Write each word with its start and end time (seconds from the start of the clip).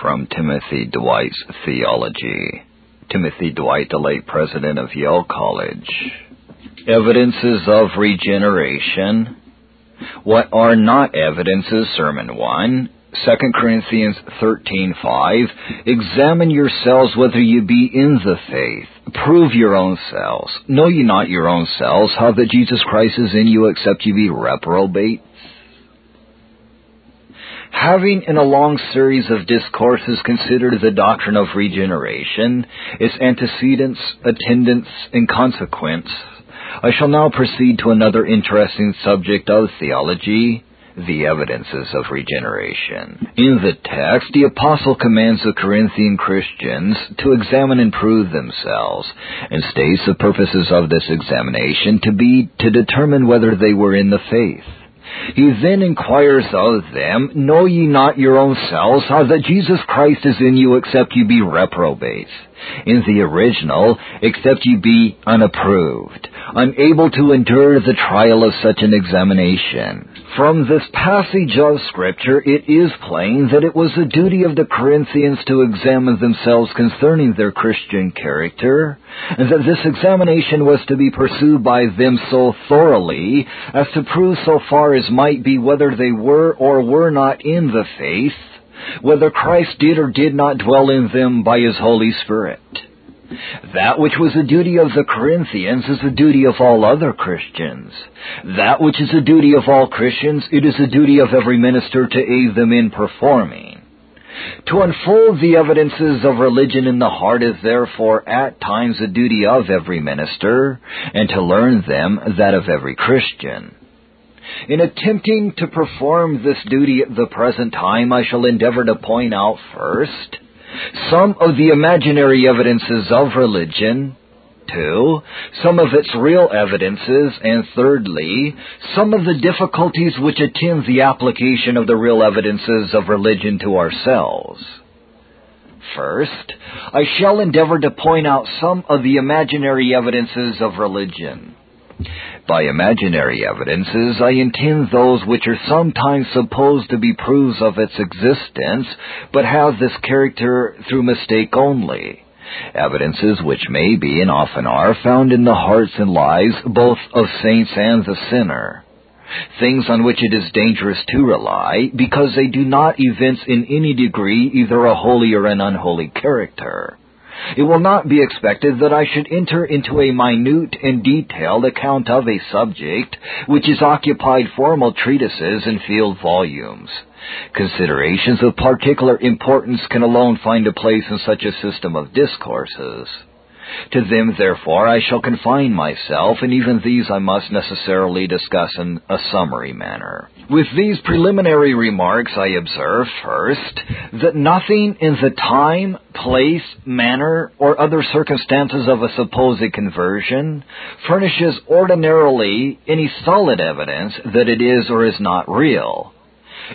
from 0.00 0.26
Timothy 0.26 0.86
Dwight's 0.86 1.42
Theology. 1.64 2.62
Timothy 3.10 3.50
Dwight, 3.50 3.88
the 3.90 3.98
late 3.98 4.26
president 4.26 4.78
of 4.78 4.94
Yale 4.94 5.24
College. 5.28 5.88
Evidences 6.86 7.62
of 7.66 7.88
regeneration. 7.98 9.36
What 10.24 10.48
are 10.52 10.76
not 10.76 11.14
evidences? 11.14 11.88
Sermon 11.96 12.36
1. 12.36 12.88
2 13.24 13.30
Corinthians 13.54 14.16
13:5 14.40 15.46
Examine 15.86 16.50
yourselves 16.50 17.16
whether 17.16 17.40
you 17.40 17.62
be 17.62 17.90
in 17.92 18.20
the 18.22 18.36
faith 18.50 18.88
prove 19.24 19.54
your 19.54 19.74
own 19.74 19.98
selves 20.10 20.52
know 20.68 20.88
ye 20.88 21.02
not 21.02 21.30
your 21.30 21.48
own 21.48 21.66
selves 21.78 22.12
how 22.18 22.32
that 22.32 22.50
Jesus 22.50 22.80
Christ 22.84 23.18
is 23.18 23.32
in 23.32 23.46
you 23.46 23.66
except 23.66 24.04
ye 24.04 24.12
be 24.12 24.28
reprobate 24.28 25.22
Having 27.70 28.22
in 28.26 28.36
a 28.36 28.42
long 28.42 28.78
series 28.92 29.30
of 29.30 29.46
discourses 29.46 30.18
considered 30.24 30.80
the 30.80 30.90
doctrine 30.90 31.36
of 31.36 31.48
regeneration, 31.54 32.66
its 32.98 33.14
antecedents, 33.20 34.00
attendants, 34.24 34.88
and 35.12 35.28
consequence, 35.28 36.08
I 36.82 36.90
shall 36.92 37.08
now 37.08 37.30
proceed 37.30 37.78
to 37.80 37.90
another 37.90 38.24
interesting 38.24 38.94
subject 39.04 39.48
of 39.50 39.68
theology, 39.78 40.64
the 40.96 41.26
evidences 41.26 41.88
of 41.94 42.10
regeneration. 42.10 43.28
In 43.36 43.60
the 43.62 43.74
text, 43.84 44.32
the 44.32 44.44
apostle 44.44 44.96
commands 44.96 45.42
the 45.44 45.52
Corinthian 45.52 46.16
Christians 46.16 46.96
to 47.18 47.32
examine 47.32 47.78
and 47.78 47.92
prove 47.92 48.32
themselves, 48.32 49.08
and 49.50 49.62
states 49.70 50.02
the 50.06 50.14
purposes 50.14 50.68
of 50.70 50.88
this 50.88 51.04
examination 51.08 52.00
to 52.02 52.12
be 52.12 52.50
to 52.58 52.70
determine 52.70 53.26
whether 53.28 53.54
they 53.54 53.74
were 53.74 53.94
in 53.94 54.10
the 54.10 54.18
faith. 54.30 54.64
He 55.34 55.50
then 55.62 55.82
inquires 55.82 56.46
of 56.52 56.82
them, 56.92 57.30
Know 57.34 57.66
ye 57.66 57.86
not 57.86 58.18
your 58.18 58.38
own 58.38 58.56
selves 58.70 59.04
how 59.08 59.24
that 59.26 59.44
Jesus 59.44 59.80
Christ 59.86 60.20
is 60.24 60.36
in 60.40 60.56
you 60.56 60.76
except 60.76 61.14
ye 61.14 61.24
be 61.24 61.40
reprobates? 61.42 62.30
In 62.86 63.04
the 63.06 63.20
original, 63.20 63.98
except 64.22 64.64
ye 64.64 64.76
be 64.76 65.16
unapproved, 65.26 66.28
unable 66.54 67.10
to 67.10 67.32
endure 67.32 67.80
the 67.80 67.94
trial 67.94 68.44
of 68.44 68.52
such 68.62 68.82
an 68.82 68.94
examination. 68.94 70.07
From 70.38 70.68
this 70.68 70.84
passage 70.92 71.58
of 71.58 71.80
Scripture, 71.88 72.40
it 72.40 72.70
is 72.70 72.92
plain 73.08 73.48
that 73.52 73.64
it 73.64 73.74
was 73.74 73.90
the 73.96 74.04
duty 74.04 74.44
of 74.44 74.54
the 74.54 74.66
Corinthians 74.66 75.40
to 75.48 75.62
examine 75.62 76.20
themselves 76.20 76.70
concerning 76.76 77.34
their 77.34 77.50
Christian 77.50 78.12
character, 78.12 79.00
and 79.36 79.50
that 79.50 79.66
this 79.66 79.84
examination 79.84 80.64
was 80.64 80.78
to 80.86 80.96
be 80.96 81.10
pursued 81.10 81.64
by 81.64 81.86
them 81.86 82.20
so 82.30 82.54
thoroughly 82.68 83.48
as 83.74 83.88
to 83.94 84.04
prove 84.04 84.38
so 84.46 84.60
far 84.70 84.94
as 84.94 85.10
might 85.10 85.42
be 85.42 85.58
whether 85.58 85.96
they 85.96 86.12
were 86.12 86.54
or 86.54 86.84
were 86.84 87.10
not 87.10 87.44
in 87.44 87.72
the 87.72 87.84
faith, 87.98 89.02
whether 89.02 89.32
Christ 89.32 89.76
did 89.80 89.98
or 89.98 90.08
did 90.08 90.36
not 90.36 90.58
dwell 90.58 90.88
in 90.88 91.10
them 91.12 91.42
by 91.42 91.58
His 91.58 91.76
Holy 91.76 92.12
Spirit. 92.22 92.60
That 93.74 93.98
which 93.98 94.14
was 94.18 94.32
the 94.34 94.42
duty 94.42 94.78
of 94.78 94.88
the 94.88 95.04
Corinthians 95.04 95.84
is 95.86 95.98
the 96.02 96.10
duty 96.10 96.44
of 96.46 96.54
all 96.60 96.84
other 96.84 97.12
Christians. 97.12 97.92
That 98.56 98.80
which 98.80 99.00
is 99.00 99.10
the 99.12 99.20
duty 99.20 99.54
of 99.54 99.68
all 99.68 99.86
Christians, 99.88 100.44
it 100.50 100.64
is 100.64 100.74
the 100.78 100.86
duty 100.86 101.18
of 101.18 101.34
every 101.34 101.58
minister 101.58 102.06
to 102.06 102.18
aid 102.18 102.54
them 102.54 102.72
in 102.72 102.90
performing. 102.90 103.82
To 104.68 104.80
unfold 104.80 105.40
the 105.40 105.56
evidences 105.56 106.24
of 106.24 106.38
religion 106.38 106.86
in 106.86 106.98
the 106.98 107.10
heart 107.10 107.42
is 107.42 107.56
therefore 107.62 108.26
at 108.26 108.60
times 108.60 108.98
the 108.98 109.08
duty 109.08 109.44
of 109.44 109.68
every 109.68 110.00
minister, 110.00 110.80
and 111.12 111.28
to 111.30 111.42
learn 111.42 111.84
them 111.86 112.18
that 112.38 112.54
of 112.54 112.68
every 112.68 112.94
Christian. 112.94 113.74
In 114.68 114.80
attempting 114.80 115.52
to 115.58 115.66
perform 115.66 116.42
this 116.42 116.58
duty 116.70 117.02
at 117.02 117.14
the 117.14 117.26
present 117.26 117.72
time, 117.72 118.12
I 118.12 118.24
shall 118.24 118.46
endeavor 118.46 118.84
to 118.84 118.94
point 118.94 119.34
out 119.34 119.58
first 119.74 120.38
some 121.10 121.34
of 121.40 121.56
the 121.56 121.68
imaginary 121.68 122.48
evidences 122.48 123.06
of 123.10 123.36
religion, 123.36 124.16
two, 124.72 125.20
some 125.62 125.78
of 125.78 125.94
its 125.94 126.14
real 126.14 126.48
evidences, 126.52 127.32
and 127.42 127.64
thirdly, 127.74 128.54
some 128.94 129.14
of 129.14 129.24
the 129.24 129.38
difficulties 129.40 130.12
which 130.18 130.40
attend 130.40 130.86
the 130.86 131.02
application 131.02 131.76
of 131.76 131.86
the 131.86 131.96
real 131.96 132.22
evidences 132.22 132.94
of 132.94 133.08
religion 133.08 133.58
to 133.60 133.76
ourselves. 133.78 134.62
First, 135.96 136.52
I 136.92 137.04
shall 137.18 137.40
endeavor 137.40 137.78
to 137.78 137.90
point 137.90 138.26
out 138.26 138.46
some 138.60 138.84
of 138.88 139.02
the 139.02 139.16
imaginary 139.16 139.94
evidences 139.94 140.56
of 140.60 140.78
religion. 140.78 141.54
By 142.48 142.62
imaginary 142.62 143.46
evidences, 143.46 144.22
I 144.22 144.30
intend 144.30 144.88
those 144.90 145.20
which 145.26 145.46
are 145.46 145.60
sometimes 145.68 146.26
supposed 146.32 146.88
to 146.88 146.96
be 146.96 147.12
proofs 147.12 147.60
of 147.60 147.76
its 147.76 147.92
existence, 147.98 148.86
but 149.34 149.44
have 149.44 149.78
this 149.78 149.92
character 150.02 150.74
through 150.88 151.02
mistake 151.02 151.54
only. 151.54 152.24
Evidences 152.74 153.42
which 153.42 153.68
may 153.68 153.96
be 153.96 154.22
and 154.22 154.30
often 154.30 154.66
are 154.66 154.96
found 155.04 155.30
in 155.30 155.44
the 155.44 155.54
hearts 155.54 155.92
and 155.98 156.10
lives 156.10 156.54
both 156.64 156.96
of 157.12 157.26
saints 157.42 157.72
and 157.76 158.06
the 158.06 158.16
sinner. 158.30 158.82
Things 159.60 159.84
on 159.90 160.04
which 160.04 160.22
it 160.22 160.32
is 160.32 160.50
dangerous 160.52 161.04
to 161.08 161.26
rely, 161.26 161.90
because 161.94 162.34
they 162.34 162.46
do 162.46 162.64
not 162.64 162.94
evince 162.96 163.40
in 163.46 163.66
any 163.66 163.92
degree 163.92 164.50
either 164.54 164.86
a 164.86 164.94
holy 164.94 165.34
or 165.34 165.44
an 165.44 165.60
unholy 165.60 166.08
character. 166.08 166.96
It 167.56 167.62
will 167.62 167.78
not 167.80 168.08
be 168.08 168.22
expected 168.22 168.80
that 168.80 168.92
I 168.92 169.04
should 169.04 169.30
enter 169.32 169.64
into 169.64 170.00
a 170.00 170.12
minute 170.12 170.76
and 170.82 171.02
detailed 171.02 171.64
account 171.64 172.08
of 172.08 172.28
a 172.28 172.40
subject 172.52 173.16
which 173.46 173.66
has 173.66 173.82
occupied 173.82 174.46
formal 174.56 174.92
treatises 174.92 175.62
and 175.66 175.80
field 175.82 176.18
volumes. 176.22 176.90
Considerations 177.54 178.42
of 178.42 178.56
particular 178.56 179.18
importance 179.18 179.80
can 179.90 180.02
alone 180.02 180.38
find 180.42 180.66
a 180.66 180.72
place 180.72 181.04
in 181.10 181.18
such 181.18 181.44
a 181.44 181.52
system 181.60 181.96
of 181.96 182.12
discourses. 182.12 183.08
To 183.92 184.00
them, 184.02 184.34
therefore, 184.36 184.86
I 184.86 185.00
shall 185.00 185.20
confine 185.20 185.72
myself, 185.72 186.38
and 186.42 186.52
even 186.52 186.80
these 186.84 187.10
I 187.10 187.18
must 187.18 187.50
necessarily 187.50 188.26
discuss 188.26 188.70
in 188.78 189.00
a 189.08 189.18
summary 189.32 189.72
manner. 189.72 190.28
With 190.50 190.66
these 190.76 190.98
preliminary 191.04 191.74
remarks, 191.74 192.32
I 192.36 192.48
observe, 192.48 193.06
first, 193.22 193.80
that 194.22 194.34
nothing 194.34 194.96
in 195.00 195.16
the 195.22 195.30
time, 195.30 195.98
place, 196.14 196.62
manner, 196.84 197.52
or 197.58 197.80
other 197.80 198.02
circumstances 198.12 198.88
of 198.88 199.02
a 199.02 199.14
supposed 199.14 199.72
conversion 199.72 200.64
furnishes 201.06 201.54
ordinarily 201.68 202.78
any 202.86 203.10
solid 203.24 203.60
evidence 203.60 204.14
that 204.34 204.48
it 204.48 204.62
is 204.62 204.90
or 204.90 205.06
is 205.06 205.20
not 205.20 205.48
real. 205.48 206.12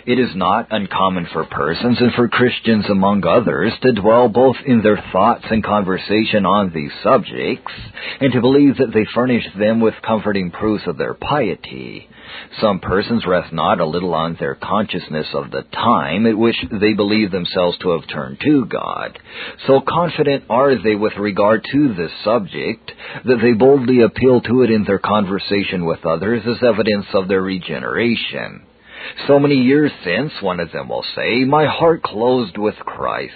It 0.06 0.18
is 0.18 0.34
not 0.34 0.68
uncommon 0.70 1.26
for 1.32 1.44
persons 1.44 1.98
and 2.00 2.12
for 2.14 2.28
Christians 2.28 2.84
among 2.90 3.24
others 3.24 3.72
to 3.82 3.92
dwell 3.92 4.28
both 4.28 4.56
in 4.66 4.82
their 4.82 5.02
thoughts 5.12 5.44
and 5.50 5.62
conversation 5.62 6.44
on 6.46 6.72
these 6.74 6.90
subjects, 7.02 7.72
and 8.20 8.32
to 8.32 8.40
believe 8.40 8.78
that 8.78 8.92
they 8.92 9.06
furnish 9.14 9.44
them 9.56 9.80
with 9.80 9.94
comforting 10.02 10.50
proofs 10.50 10.84
of 10.86 10.98
their 10.98 11.14
piety. 11.14 12.08
Some 12.60 12.80
persons 12.80 13.24
rest 13.26 13.52
not 13.52 13.80
a 13.80 13.86
little 13.86 14.14
on 14.14 14.36
their 14.38 14.56
consciousness 14.56 15.28
of 15.32 15.50
the 15.50 15.62
time 15.72 16.26
at 16.26 16.36
which 16.36 16.56
they 16.70 16.94
believe 16.94 17.30
themselves 17.30 17.78
to 17.78 17.90
have 17.90 18.08
turned 18.08 18.40
to 18.40 18.64
God. 18.66 19.18
So 19.66 19.80
confident 19.80 20.44
are 20.50 20.74
they 20.74 20.96
with 20.96 21.16
regard 21.16 21.64
to 21.70 21.94
this 21.94 22.12
subject 22.24 22.90
that 23.24 23.38
they 23.40 23.52
boldly 23.52 24.00
appeal 24.00 24.40
to 24.40 24.62
it 24.62 24.70
in 24.70 24.84
their 24.84 24.98
conversation 24.98 25.84
with 25.84 26.04
others 26.04 26.42
as 26.46 26.62
evidence 26.62 27.06
of 27.14 27.28
their 27.28 27.42
regeneration. 27.42 28.66
So 29.26 29.38
many 29.38 29.56
years 29.56 29.92
since, 30.04 30.32
one 30.40 30.60
of 30.60 30.72
them 30.72 30.88
will 30.88 31.04
say, 31.14 31.44
my 31.44 31.66
heart 31.66 32.02
closed 32.02 32.56
with 32.58 32.76
Christ. 32.76 33.32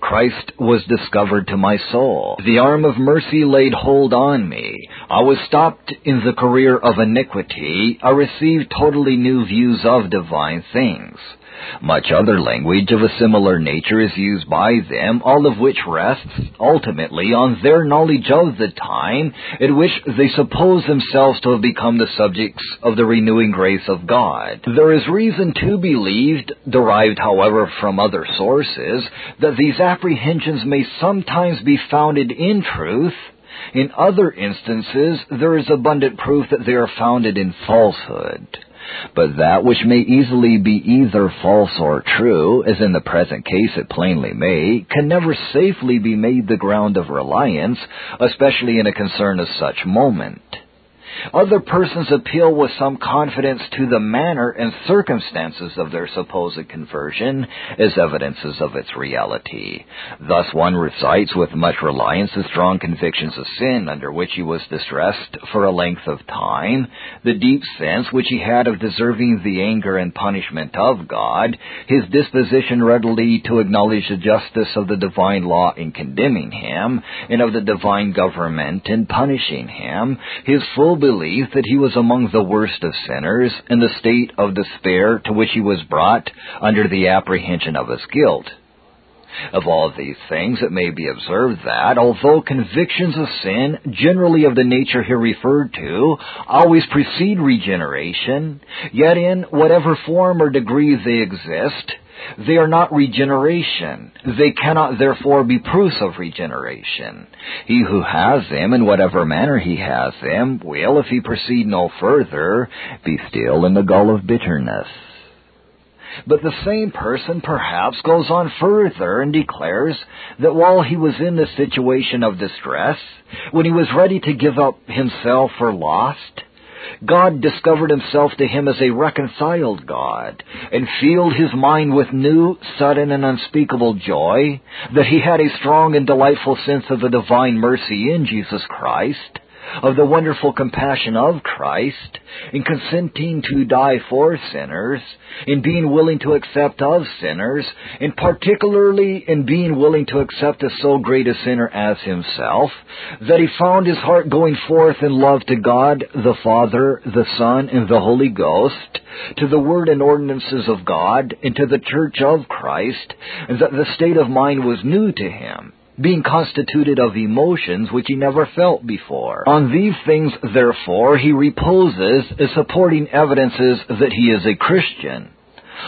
Christ 0.00 0.52
was 0.58 0.82
discovered 0.84 1.48
to 1.48 1.56
my 1.56 1.76
soul. 1.92 2.38
The 2.44 2.58
arm 2.58 2.84
of 2.84 2.96
mercy 2.98 3.44
laid 3.44 3.72
hold 3.74 4.14
on 4.14 4.48
me. 4.48 4.88
I 5.08 5.20
was 5.20 5.38
stopped 5.46 5.92
in 6.04 6.22
the 6.24 6.32
career 6.32 6.76
of 6.76 6.98
iniquity. 6.98 7.98
I 8.02 8.10
received 8.10 8.72
totally 8.78 9.16
new 9.16 9.44
views 9.46 9.80
of 9.84 10.10
divine 10.10 10.64
things. 10.72 11.18
Much 11.80 12.10
other 12.10 12.40
language 12.40 12.90
of 12.90 13.02
a 13.02 13.18
similar 13.18 13.58
nature 13.58 14.00
is 14.00 14.16
used 14.16 14.48
by 14.48 14.80
them, 14.90 15.22
all 15.24 15.46
of 15.46 15.58
which 15.58 15.78
rests 15.86 16.26
ultimately 16.58 17.32
on 17.32 17.60
their 17.62 17.84
knowledge 17.84 18.30
of 18.30 18.56
the 18.58 18.68
time 18.68 19.32
at 19.60 19.74
which 19.74 19.92
they 20.16 20.28
suppose 20.28 20.84
themselves 20.86 21.40
to 21.40 21.52
have 21.52 21.62
become 21.62 21.98
the 21.98 22.06
subjects 22.16 22.62
of 22.82 22.96
the 22.96 23.04
renewing 23.04 23.50
grace 23.50 23.88
of 23.88 24.06
God. 24.06 24.60
There 24.64 24.92
is 24.92 25.06
reason 25.08 25.54
to 25.60 25.78
believe, 25.78 26.46
derived 26.68 27.18
however 27.18 27.70
from 27.80 27.98
other 27.98 28.26
sources, 28.36 29.04
that 29.40 29.56
these 29.56 29.78
apprehensions 29.80 30.64
may 30.64 30.84
sometimes 31.00 31.60
be 31.62 31.78
founded 31.90 32.30
in 32.30 32.62
truth, 32.76 33.14
in 33.74 33.90
other 33.96 34.30
instances, 34.30 35.18
there 35.30 35.56
is 35.56 35.68
abundant 35.70 36.18
proof 36.18 36.46
that 36.50 36.64
they 36.66 36.74
are 36.74 36.90
founded 36.98 37.36
in 37.38 37.54
falsehood. 37.66 38.46
But 39.14 39.36
that 39.38 39.64
which 39.64 39.84
may 39.84 39.98
easily 39.98 40.58
be 40.58 40.82
either 40.84 41.32
false 41.42 41.70
or 41.80 42.02
true, 42.18 42.64
as 42.64 42.80
in 42.80 42.92
the 42.92 43.00
present 43.00 43.44
case 43.44 43.70
it 43.76 43.88
plainly 43.88 44.32
may, 44.32 44.86
can 44.88 45.08
never 45.08 45.36
safely 45.52 45.98
be 45.98 46.16
made 46.16 46.48
the 46.48 46.56
ground 46.56 46.96
of 46.96 47.08
reliance, 47.08 47.78
especially 48.20 48.78
in 48.78 48.86
a 48.86 48.92
concern 48.92 49.40
of 49.40 49.48
such 49.58 49.86
moment. 49.86 50.42
Other 51.32 51.60
persons 51.60 52.08
appeal 52.10 52.54
with 52.54 52.70
some 52.78 52.96
confidence 52.96 53.62
to 53.76 53.86
the 53.86 54.00
manner 54.00 54.50
and 54.50 54.72
circumstances 54.86 55.72
of 55.76 55.90
their 55.90 56.08
supposed 56.08 56.68
conversion 56.68 57.46
as 57.78 57.96
evidences 57.98 58.56
of 58.60 58.76
its 58.76 58.94
reality. 58.96 59.84
Thus 60.20 60.52
one 60.52 60.74
recites 60.74 61.34
with 61.34 61.52
much 61.54 61.76
reliance 61.82 62.30
the 62.34 62.44
strong 62.50 62.78
convictions 62.78 63.32
of 63.36 63.46
sin 63.58 63.88
under 63.88 64.12
which 64.12 64.30
he 64.34 64.42
was 64.42 64.60
distressed 64.70 65.36
for 65.52 65.64
a 65.64 65.70
length 65.70 66.06
of 66.06 66.26
time, 66.26 66.86
the 67.24 67.34
deep 67.34 67.62
sense 67.78 68.06
which 68.12 68.26
he 68.28 68.38
had 68.38 68.66
of 68.66 68.80
deserving 68.80 69.42
the 69.44 69.62
anger 69.62 69.96
and 69.96 70.14
punishment 70.14 70.76
of 70.76 71.08
God, 71.08 71.56
his 71.86 72.04
disposition 72.10 72.82
readily 72.82 73.42
to 73.46 73.58
acknowledge 73.58 74.08
the 74.08 74.16
justice 74.16 74.74
of 74.76 74.88
the 74.88 74.96
divine 74.96 75.44
law 75.44 75.72
in 75.76 75.92
condemning 75.92 76.50
him, 76.50 77.02
and 77.28 77.42
of 77.42 77.52
the 77.52 77.60
divine 77.60 78.12
government 78.12 78.86
in 78.86 79.06
punishing 79.06 79.68
him, 79.68 80.18
his 80.44 80.62
full 80.74 80.96
belief 81.06 81.46
that 81.54 81.66
he 81.66 81.76
was 81.76 81.94
among 81.94 82.30
the 82.32 82.42
worst 82.42 82.82
of 82.82 82.92
sinners, 83.06 83.52
in 83.70 83.78
the 83.78 83.94
state 84.00 84.32
of 84.36 84.56
despair 84.56 85.20
to 85.24 85.32
which 85.32 85.50
he 85.54 85.60
was 85.60 85.80
brought 85.88 86.28
under 86.60 86.88
the 86.88 87.08
apprehension 87.08 87.76
of 87.76 87.88
his 87.88 88.04
guilt. 88.12 88.46
Of 89.52 89.66
all 89.66 89.92
these 89.96 90.16
things, 90.28 90.58
it 90.62 90.72
may 90.72 90.90
be 90.90 91.08
observed 91.08 91.60
that, 91.64 91.98
although 91.98 92.40
convictions 92.40 93.14
of 93.16 93.28
sin, 93.44 93.78
generally 93.90 94.44
of 94.44 94.56
the 94.56 94.64
nature 94.64 95.02
here 95.04 95.18
referred 95.18 95.74
to, 95.74 96.16
always 96.48 96.82
precede 96.90 97.38
regeneration, 97.38 98.60
yet 98.92 99.16
in 99.16 99.44
whatever 99.50 99.96
form 100.06 100.42
or 100.42 100.50
degree 100.50 100.96
they 100.96 101.22
exist, 101.22 101.92
they 102.46 102.56
are 102.56 102.68
not 102.68 102.92
regeneration. 102.92 104.12
They 104.38 104.52
cannot 104.52 104.98
therefore 104.98 105.44
be 105.44 105.58
proofs 105.58 105.96
of 106.00 106.18
regeneration. 106.18 107.26
He 107.66 107.82
who 107.82 108.02
has 108.02 108.48
them, 108.50 108.72
in 108.72 108.86
whatever 108.86 109.24
manner 109.24 109.58
he 109.58 109.76
has 109.76 110.14
them, 110.22 110.60
will, 110.64 110.98
if 110.98 111.06
he 111.06 111.20
proceed 111.20 111.66
no 111.66 111.90
further, 112.00 112.68
be 113.04 113.18
still 113.28 113.64
in 113.64 113.74
the 113.74 113.82
gall 113.82 114.14
of 114.14 114.26
bitterness. 114.26 114.88
But 116.26 116.42
the 116.42 116.52
same 116.64 116.92
person 116.92 117.40
perhaps 117.40 118.00
goes 118.02 118.30
on 118.30 118.52
further 118.60 119.20
and 119.20 119.32
declares 119.32 119.96
that 120.40 120.54
while 120.54 120.82
he 120.82 120.96
was 120.96 121.14
in 121.20 121.36
the 121.36 121.46
situation 121.56 122.22
of 122.22 122.38
distress, 122.38 122.98
when 123.50 123.66
he 123.66 123.72
was 123.72 123.88
ready 123.94 124.20
to 124.20 124.32
give 124.32 124.58
up 124.58 124.78
himself 124.86 125.50
for 125.58 125.72
lost, 125.72 126.42
God 127.04 127.40
discovered 127.40 127.90
himself 127.90 128.32
to 128.38 128.46
him 128.46 128.68
as 128.68 128.80
a 128.80 128.90
reconciled 128.90 129.86
God 129.86 130.42
and 130.72 130.88
filled 131.00 131.34
his 131.34 131.50
mind 131.54 131.94
with 131.94 132.12
new, 132.12 132.56
sudden, 132.78 133.10
and 133.10 133.24
unspeakable 133.24 133.94
joy, 133.94 134.60
that 134.94 135.06
he 135.06 135.20
had 135.20 135.40
a 135.40 135.56
strong 135.58 135.96
and 135.96 136.06
delightful 136.06 136.56
sense 136.66 136.84
of 136.90 137.00
the 137.00 137.08
divine 137.08 137.58
mercy 137.58 138.12
in 138.12 138.26
Jesus 138.26 138.62
Christ, 138.68 139.38
of 139.82 139.96
the 139.96 140.04
wonderful 140.04 140.52
compassion 140.52 141.16
of 141.16 141.42
Christ 141.42 142.18
in 142.52 142.62
consenting 142.62 143.42
to 143.42 143.64
die 143.64 143.98
for 144.08 144.38
sinners, 144.52 145.00
in 145.46 145.62
being 145.62 145.90
willing 145.90 146.18
to 146.20 146.32
accept 146.32 146.80
of 146.82 147.02
sinners, 147.20 147.64
and 148.00 148.16
particularly 148.16 149.24
in 149.26 149.44
being 149.44 149.76
willing 149.76 150.06
to 150.06 150.20
accept 150.20 150.62
a 150.62 150.70
so 150.80 150.98
great 150.98 151.26
a 151.26 151.34
sinner 151.44 151.68
as 151.68 151.98
himself, 152.00 152.70
that 153.28 153.40
he 153.40 153.46
found 153.58 153.86
his 153.86 153.98
heart 153.98 154.30
going 154.30 154.56
forth 154.68 154.96
in 155.02 155.12
love 155.12 155.40
to 155.46 155.56
God, 155.56 156.04
the 156.14 156.34
Father, 156.42 157.02
the 157.04 157.26
Son, 157.38 157.68
and 157.68 157.88
the 157.88 158.00
Holy 158.00 158.28
Ghost, 158.28 159.00
to 159.38 159.48
the 159.48 159.58
Word 159.58 159.88
and 159.88 160.02
ordinances 160.02 160.68
of 160.68 160.84
God, 160.84 161.36
and 161.42 161.54
to 161.56 161.66
the 161.66 161.78
Church 161.78 162.20
of 162.20 162.48
Christ, 162.48 163.14
and 163.48 163.60
that 163.60 163.72
the 163.72 163.86
state 163.94 164.16
of 164.16 164.28
mind 164.28 164.64
was 164.64 164.78
new 164.84 165.12
to 165.12 165.30
him 165.30 165.72
being 166.00 166.22
constituted 166.22 166.98
of 166.98 167.16
emotions 167.16 167.90
which 167.90 168.06
he 168.08 168.14
never 168.14 168.48
felt 168.54 168.86
before. 168.86 169.48
On 169.48 169.72
these 169.72 169.94
things, 170.04 170.32
therefore, 170.52 171.16
he 171.16 171.32
reposes 171.32 172.24
as 172.38 172.50
supporting 172.54 173.08
evidences 173.08 173.78
that 173.88 174.12
he 174.12 174.30
is 174.30 174.44
a 174.46 174.56
Christian. 174.56 175.30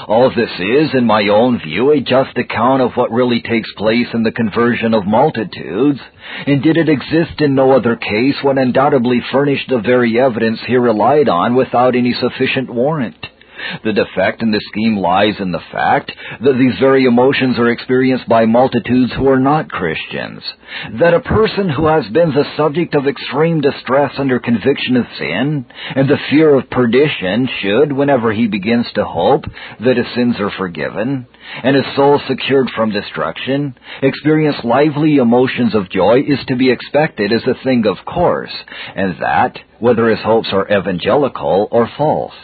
All 0.06 0.30
this 0.30 0.50
is, 0.58 0.90
in 0.94 1.06
my 1.06 1.28
own 1.28 1.58
view, 1.58 1.90
a 1.90 2.00
just 2.00 2.36
account 2.36 2.82
of 2.82 2.92
what 2.94 3.10
really 3.10 3.40
takes 3.40 3.72
place 3.76 4.06
in 4.12 4.22
the 4.22 4.32
conversion 4.32 4.94
of 4.94 5.06
multitudes, 5.06 5.98
and 6.46 6.62
did 6.62 6.76
it 6.76 6.88
exist 6.88 7.40
in 7.40 7.54
no 7.54 7.72
other 7.72 7.96
case 7.96 8.36
would 8.44 8.58
undoubtedly 8.58 9.20
furnish 9.32 9.66
the 9.68 9.78
very 9.78 10.20
evidence 10.20 10.60
here 10.66 10.80
relied 10.80 11.28
on 11.28 11.54
without 11.54 11.96
any 11.96 12.12
sufficient 12.12 12.72
warrant. 12.72 13.16
The 13.84 13.92
defect 13.92 14.42
in 14.42 14.50
the 14.50 14.60
scheme 14.70 14.96
lies 14.96 15.34
in 15.40 15.52
the 15.52 15.62
fact 15.72 16.12
that 16.40 16.58
these 16.58 16.78
very 16.78 17.04
emotions 17.04 17.58
are 17.58 17.70
experienced 17.70 18.28
by 18.28 18.46
multitudes 18.46 19.12
who 19.14 19.28
are 19.28 19.40
not 19.40 19.70
Christians. 19.70 20.42
That 21.00 21.14
a 21.14 21.20
person 21.20 21.68
who 21.68 21.86
has 21.86 22.06
been 22.12 22.30
the 22.30 22.50
subject 22.56 22.94
of 22.94 23.06
extreme 23.06 23.60
distress 23.60 24.12
under 24.18 24.38
conviction 24.38 24.96
of 24.96 25.06
sin 25.18 25.66
and 25.96 26.08
the 26.08 26.18
fear 26.30 26.54
of 26.54 26.70
perdition 26.70 27.48
should, 27.60 27.92
whenever 27.92 28.32
he 28.32 28.46
begins 28.46 28.86
to 28.94 29.04
hope 29.04 29.44
that 29.80 29.96
his 29.96 30.06
sins 30.14 30.36
are 30.38 30.52
forgiven 30.56 31.26
and 31.62 31.76
his 31.76 31.96
soul 31.96 32.20
secured 32.28 32.68
from 32.74 32.90
destruction, 32.90 33.74
experience 34.02 34.56
lively 34.64 35.16
emotions 35.16 35.74
of 35.74 35.90
joy 35.90 36.20
is 36.26 36.38
to 36.46 36.56
be 36.56 36.70
expected 36.70 37.32
as 37.32 37.42
a 37.46 37.62
thing 37.64 37.84
of 37.86 38.04
course, 38.04 38.52
and 38.94 39.16
that, 39.20 39.58
whether 39.78 40.08
his 40.08 40.20
hopes 40.24 40.48
are 40.52 40.68
evangelical 40.70 41.68
or 41.70 41.90
false. 41.96 42.34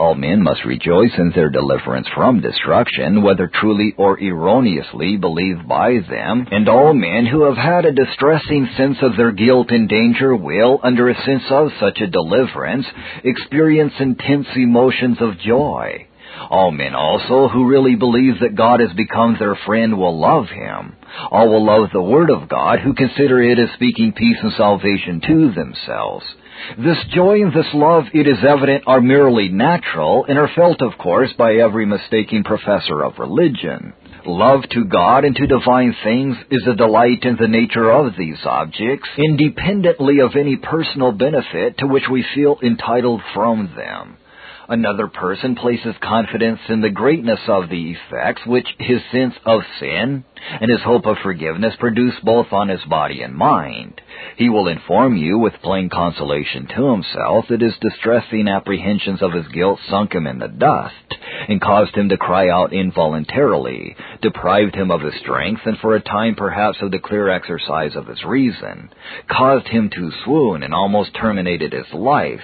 All 0.00 0.14
men 0.14 0.42
must 0.42 0.64
rejoice 0.64 1.12
in 1.18 1.30
their 1.34 1.50
deliverance 1.50 2.08
from 2.14 2.40
destruction, 2.40 3.20
whether 3.20 3.50
truly 3.52 3.92
or 3.98 4.18
erroneously 4.18 5.18
believed 5.18 5.68
by 5.68 5.98
them, 6.08 6.46
and 6.50 6.66
all 6.70 6.94
men 6.94 7.26
who 7.26 7.42
have 7.42 7.58
had 7.58 7.84
a 7.84 7.92
distressing 7.92 8.66
sense 8.78 8.96
of 9.02 9.18
their 9.18 9.30
guilt 9.30 9.70
and 9.70 9.90
danger 9.90 10.34
will, 10.34 10.80
under 10.82 11.10
a 11.10 11.22
sense 11.26 11.42
of 11.50 11.68
such 11.78 12.00
a 12.00 12.06
deliverance, 12.06 12.86
experience 13.24 13.92
intense 14.00 14.46
emotions 14.56 15.18
of 15.20 15.38
joy. 15.38 16.06
All 16.48 16.70
men 16.70 16.94
also 16.94 17.48
who 17.48 17.68
really 17.68 17.94
believe 17.94 18.40
that 18.40 18.56
God 18.56 18.80
has 18.80 18.94
become 18.96 19.36
their 19.38 19.58
friend 19.66 19.98
will 19.98 20.18
love 20.18 20.48
Him. 20.48 20.96
All 21.30 21.50
will 21.50 21.66
love 21.66 21.90
the 21.92 22.00
Word 22.00 22.30
of 22.30 22.48
God 22.48 22.78
who 22.80 22.94
consider 22.94 23.42
it 23.42 23.58
as 23.58 23.68
speaking 23.74 24.14
peace 24.16 24.38
and 24.42 24.52
salvation 24.54 25.20
to 25.26 25.52
themselves. 25.52 26.24
This 26.78 26.98
joy 27.14 27.42
and 27.42 27.52
this 27.52 27.72
love, 27.74 28.04
it 28.12 28.26
is 28.26 28.44
evident, 28.46 28.84
are 28.86 29.00
merely 29.00 29.48
natural 29.48 30.24
and 30.28 30.38
are 30.38 30.50
felt, 30.54 30.82
of 30.82 30.98
course, 30.98 31.32
by 31.38 31.54
every 31.54 31.86
mistaking 31.86 32.44
professor 32.44 33.02
of 33.02 33.18
religion. 33.18 33.92
Love 34.26 34.62
to 34.70 34.84
God 34.84 35.24
and 35.24 35.34
to 35.36 35.46
divine 35.46 35.94
things 36.04 36.36
is 36.50 36.66
a 36.66 36.76
delight 36.76 37.24
in 37.24 37.36
the 37.40 37.48
nature 37.48 37.90
of 37.90 38.12
these 38.18 38.38
objects, 38.44 39.08
independently 39.16 40.20
of 40.20 40.36
any 40.36 40.56
personal 40.56 41.12
benefit 41.12 41.78
to 41.78 41.86
which 41.86 42.04
we 42.10 42.24
feel 42.34 42.58
entitled 42.62 43.22
from 43.34 43.72
them. 43.76 44.16
Another 44.70 45.08
person 45.08 45.56
places 45.56 45.96
confidence 46.00 46.60
in 46.68 46.80
the 46.80 46.90
greatness 46.90 47.40
of 47.48 47.68
the 47.68 47.90
effects 47.90 48.46
which 48.46 48.68
his 48.78 49.00
sense 49.10 49.34
of 49.44 49.62
sin 49.80 50.22
and 50.60 50.70
his 50.70 50.80
hope 50.82 51.06
of 51.06 51.16
forgiveness 51.24 51.74
produce 51.80 52.14
both 52.22 52.52
on 52.52 52.68
his 52.68 52.84
body 52.84 53.20
and 53.22 53.34
mind. 53.34 54.00
He 54.36 54.48
will 54.48 54.68
inform 54.68 55.16
you 55.16 55.38
with 55.38 55.60
plain 55.64 55.88
consolation 55.88 56.68
to 56.68 56.92
himself 56.92 57.46
that 57.48 57.60
his 57.60 57.74
distressing 57.80 58.46
apprehensions 58.46 59.22
of 59.22 59.32
his 59.32 59.48
guilt 59.48 59.80
sunk 59.88 60.14
him 60.14 60.28
in 60.28 60.38
the 60.38 60.46
dust 60.46 60.94
and 61.48 61.60
caused 61.60 61.96
him 61.96 62.08
to 62.10 62.16
cry 62.16 62.48
out 62.48 62.72
involuntarily, 62.72 63.96
deprived 64.22 64.76
him 64.76 64.92
of 64.92 65.00
his 65.00 65.16
strength 65.16 65.62
and 65.64 65.78
for 65.78 65.96
a 65.96 66.00
time 66.00 66.36
perhaps 66.36 66.78
of 66.80 66.92
the 66.92 67.00
clear 67.00 67.28
exercise 67.28 67.96
of 67.96 68.06
his 68.06 68.22
reason, 68.22 68.88
caused 69.28 69.66
him 69.66 69.90
to 69.90 70.12
swoon 70.22 70.62
and 70.62 70.72
almost 70.72 71.12
terminated 71.12 71.72
his 71.72 71.92
life 71.92 72.40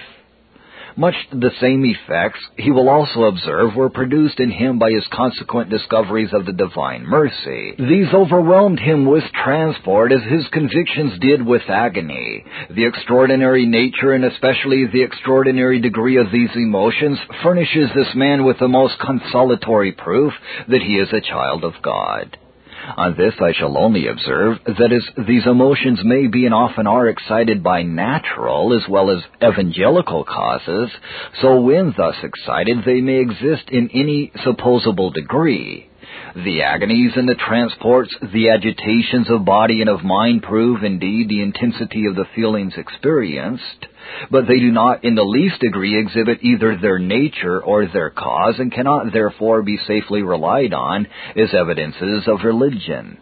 much 0.97 1.15
the 1.31 1.51
same 1.61 1.85
effects, 1.85 2.39
he 2.57 2.71
will 2.71 2.89
also 2.89 3.23
observe, 3.23 3.75
were 3.75 3.89
produced 3.89 4.39
in 4.39 4.51
him 4.51 4.79
by 4.79 4.91
his 4.91 5.05
consequent 5.11 5.69
discoveries 5.69 6.33
of 6.33 6.45
the 6.45 6.53
divine 6.53 7.05
mercy. 7.05 7.75
These 7.77 8.13
overwhelmed 8.13 8.79
him 8.79 9.05
with 9.05 9.23
transport 9.43 10.11
as 10.11 10.23
his 10.23 10.47
convictions 10.51 11.19
did 11.19 11.45
with 11.45 11.61
agony. 11.69 12.43
The 12.69 12.85
extraordinary 12.85 13.65
nature 13.65 14.13
and 14.13 14.25
especially 14.25 14.87
the 14.87 15.03
extraordinary 15.03 15.79
degree 15.79 16.17
of 16.17 16.31
these 16.31 16.49
emotions 16.55 17.19
furnishes 17.43 17.89
this 17.93 18.13
man 18.15 18.43
with 18.43 18.57
the 18.59 18.67
most 18.67 18.95
consolatory 18.99 19.91
proof 19.91 20.33
that 20.67 20.81
he 20.81 20.95
is 20.95 21.09
a 21.13 21.21
child 21.21 21.63
of 21.63 21.73
God. 21.83 22.37
On 22.95 23.15
this 23.17 23.33
I 23.41 23.51
shall 23.51 23.77
only 23.77 24.07
observe 24.07 24.59
that 24.65 24.91
as 24.93 25.25
these 25.27 25.45
emotions 25.45 25.99
may 26.03 26.27
be 26.27 26.45
and 26.45 26.53
often 26.53 26.87
are 26.87 27.09
excited 27.09 27.61
by 27.61 27.83
natural 27.83 28.73
as 28.73 28.87
well 28.87 29.09
as 29.09 29.21
evangelical 29.43 30.23
causes, 30.23 30.89
so 31.41 31.59
when 31.59 31.93
thus 31.97 32.15
excited 32.23 32.85
they 32.85 33.01
may 33.01 33.19
exist 33.19 33.69
in 33.69 33.89
any 33.93 34.31
supposable 34.43 35.09
degree. 35.09 35.89
The 36.35 36.61
agonies 36.61 37.11
and 37.17 37.27
the 37.27 37.35
transports, 37.35 38.15
the 38.21 38.49
agitations 38.49 39.29
of 39.29 39.43
body 39.43 39.81
and 39.81 39.89
of 39.89 40.03
mind 40.03 40.43
prove 40.43 40.83
indeed 40.83 41.27
the 41.27 41.41
intensity 41.41 42.05
of 42.05 42.15
the 42.15 42.27
feelings 42.35 42.73
experienced, 42.77 43.87
but 44.31 44.47
they 44.47 44.59
do 44.59 44.71
not 44.71 45.03
in 45.03 45.15
the 45.15 45.23
least 45.23 45.59
degree 45.59 45.99
exhibit 45.99 46.39
either 46.41 46.77
their 46.77 46.99
nature 46.99 47.61
or 47.63 47.87
their 47.87 48.09
cause 48.09 48.55
and 48.59 48.71
cannot 48.71 49.11
therefore 49.11 49.63
be 49.63 49.77
safely 49.87 50.21
relied 50.21 50.73
on 50.73 51.07
as 51.35 51.53
evidences 51.53 52.27
of 52.27 52.43
religion. 52.43 53.17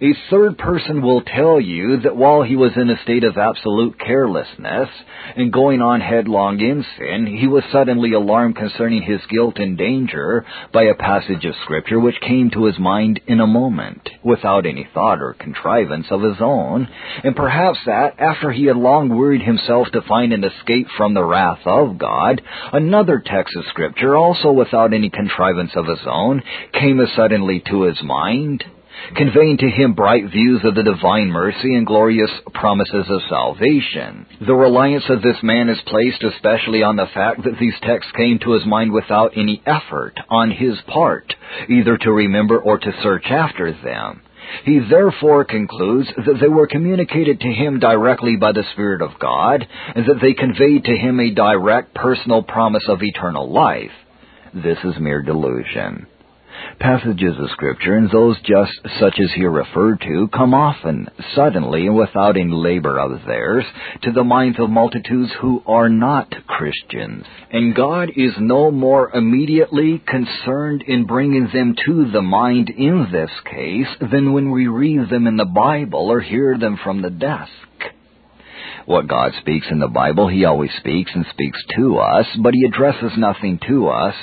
A 0.00 0.14
third 0.30 0.58
person 0.58 1.02
will 1.02 1.22
tell 1.22 1.60
you 1.60 1.98
that 1.98 2.16
while 2.16 2.42
he 2.42 2.56
was 2.56 2.76
in 2.76 2.90
a 2.90 3.02
state 3.02 3.24
of 3.24 3.36
absolute 3.36 3.98
carelessness 3.98 4.88
and 5.36 5.52
going 5.52 5.80
on 5.80 6.00
headlong 6.00 6.60
in 6.60 6.84
sin, 6.96 7.26
he 7.26 7.46
was 7.46 7.64
suddenly 7.70 8.12
alarmed 8.12 8.56
concerning 8.56 9.02
his 9.02 9.20
guilt 9.26 9.58
and 9.58 9.76
danger 9.78 10.44
by 10.72 10.84
a 10.84 10.94
passage 10.94 11.44
of 11.44 11.54
scripture 11.62 12.00
which 12.00 12.20
came 12.20 12.50
to 12.50 12.64
his 12.64 12.78
mind 12.78 13.20
in 13.26 13.40
a 13.40 13.46
moment, 13.46 14.08
without 14.22 14.66
any 14.66 14.86
thought 14.94 15.20
or 15.20 15.34
contrivance 15.34 16.06
of 16.10 16.22
his 16.22 16.40
own, 16.40 16.88
and 17.24 17.36
perhaps 17.36 17.78
that, 17.86 18.14
after 18.18 18.50
he 18.50 18.64
had 18.66 18.76
long 18.76 19.08
worried 19.08 19.42
himself 19.42 19.88
to 19.92 20.02
find 20.02 20.32
an 20.32 20.44
escape 20.44 20.88
from 20.96 21.14
the 21.14 21.24
wrath 21.24 21.66
of 21.66 21.98
God, 21.98 22.42
another 22.72 23.22
text 23.24 23.56
of 23.56 23.64
scripture, 23.66 24.16
also 24.16 24.52
without 24.52 24.92
any 24.92 25.10
contrivance 25.10 25.72
of 25.76 25.86
his 25.86 26.06
own, 26.06 26.42
came 26.72 27.00
as 27.00 27.12
suddenly 27.12 27.62
to 27.68 27.82
his 27.82 28.02
mind, 28.02 28.64
conveying 29.14 29.58
to 29.58 29.70
him 29.70 29.94
bright 29.94 30.30
views 30.30 30.60
of 30.64 30.74
the 30.74 30.82
divine 30.82 31.28
mercy 31.28 31.74
and 31.74 31.86
glorious 31.86 32.30
promises 32.54 33.06
of 33.08 33.20
salvation. 33.28 34.26
The 34.46 34.54
reliance 34.54 35.04
of 35.08 35.22
this 35.22 35.36
man 35.42 35.68
is 35.68 35.78
placed 35.86 36.22
especially 36.22 36.82
on 36.82 36.96
the 36.96 37.08
fact 37.12 37.44
that 37.44 37.58
these 37.58 37.74
texts 37.82 38.12
came 38.16 38.38
to 38.40 38.52
his 38.52 38.66
mind 38.66 38.92
without 38.92 39.32
any 39.36 39.62
effort 39.66 40.14
on 40.28 40.50
his 40.50 40.78
part, 40.86 41.34
either 41.68 41.96
to 41.98 42.12
remember 42.12 42.58
or 42.58 42.78
to 42.78 43.02
search 43.02 43.26
after 43.26 43.72
them. 43.72 44.22
He 44.64 44.78
therefore 44.78 45.44
concludes 45.44 46.08
that 46.16 46.38
they 46.40 46.48
were 46.48 46.66
communicated 46.66 47.40
to 47.40 47.52
him 47.52 47.78
directly 47.78 48.36
by 48.36 48.52
the 48.52 48.64
Spirit 48.72 49.02
of 49.02 49.18
God, 49.18 49.66
and 49.94 50.06
that 50.06 50.20
they 50.22 50.32
conveyed 50.32 50.84
to 50.84 50.96
him 50.96 51.20
a 51.20 51.34
direct 51.34 51.94
personal 51.94 52.42
promise 52.42 52.84
of 52.88 53.02
eternal 53.02 53.50
life. 53.52 53.90
This 54.54 54.78
is 54.84 54.94
mere 54.98 55.22
delusion. 55.22 56.06
Passages 56.80 57.34
of 57.38 57.50
Scripture, 57.50 57.96
and 57.96 58.10
those 58.10 58.36
just 58.42 58.72
such 59.00 59.18
as 59.18 59.32
here 59.34 59.50
referred 59.50 60.00
to, 60.00 60.28
come 60.32 60.54
often, 60.54 61.08
suddenly, 61.34 61.86
and 61.86 61.96
without 61.96 62.36
any 62.36 62.52
labor 62.52 62.98
of 62.98 63.24
theirs, 63.26 63.64
to 64.02 64.12
the 64.12 64.24
minds 64.24 64.58
of 64.60 64.70
multitudes 64.70 65.30
who 65.40 65.62
are 65.66 65.88
not 65.88 66.32
Christians. 66.46 67.24
And 67.50 67.74
God 67.74 68.10
is 68.16 68.32
no 68.38 68.70
more 68.70 69.10
immediately 69.14 70.02
concerned 70.06 70.82
in 70.86 71.06
bringing 71.06 71.48
them 71.52 71.74
to 71.86 72.10
the 72.10 72.22
mind 72.22 72.70
in 72.70 73.08
this 73.10 73.30
case 73.44 73.88
than 74.12 74.32
when 74.32 74.50
we 74.50 74.68
read 74.68 75.10
them 75.10 75.26
in 75.26 75.36
the 75.36 75.44
Bible 75.44 76.10
or 76.10 76.20
hear 76.20 76.56
them 76.58 76.78
from 76.82 77.02
the 77.02 77.10
desk 77.10 77.50
what 78.88 79.06
God 79.06 79.32
speaks 79.40 79.66
in 79.70 79.80
the 79.80 79.86
Bible, 79.86 80.28
He 80.28 80.46
always 80.46 80.70
speaks 80.78 81.10
and 81.14 81.26
speaks 81.30 81.58
to 81.76 81.98
us, 81.98 82.26
but 82.42 82.54
He 82.54 82.64
addresses 82.64 83.12
nothing 83.18 83.60
to 83.68 83.88
us 83.88 84.14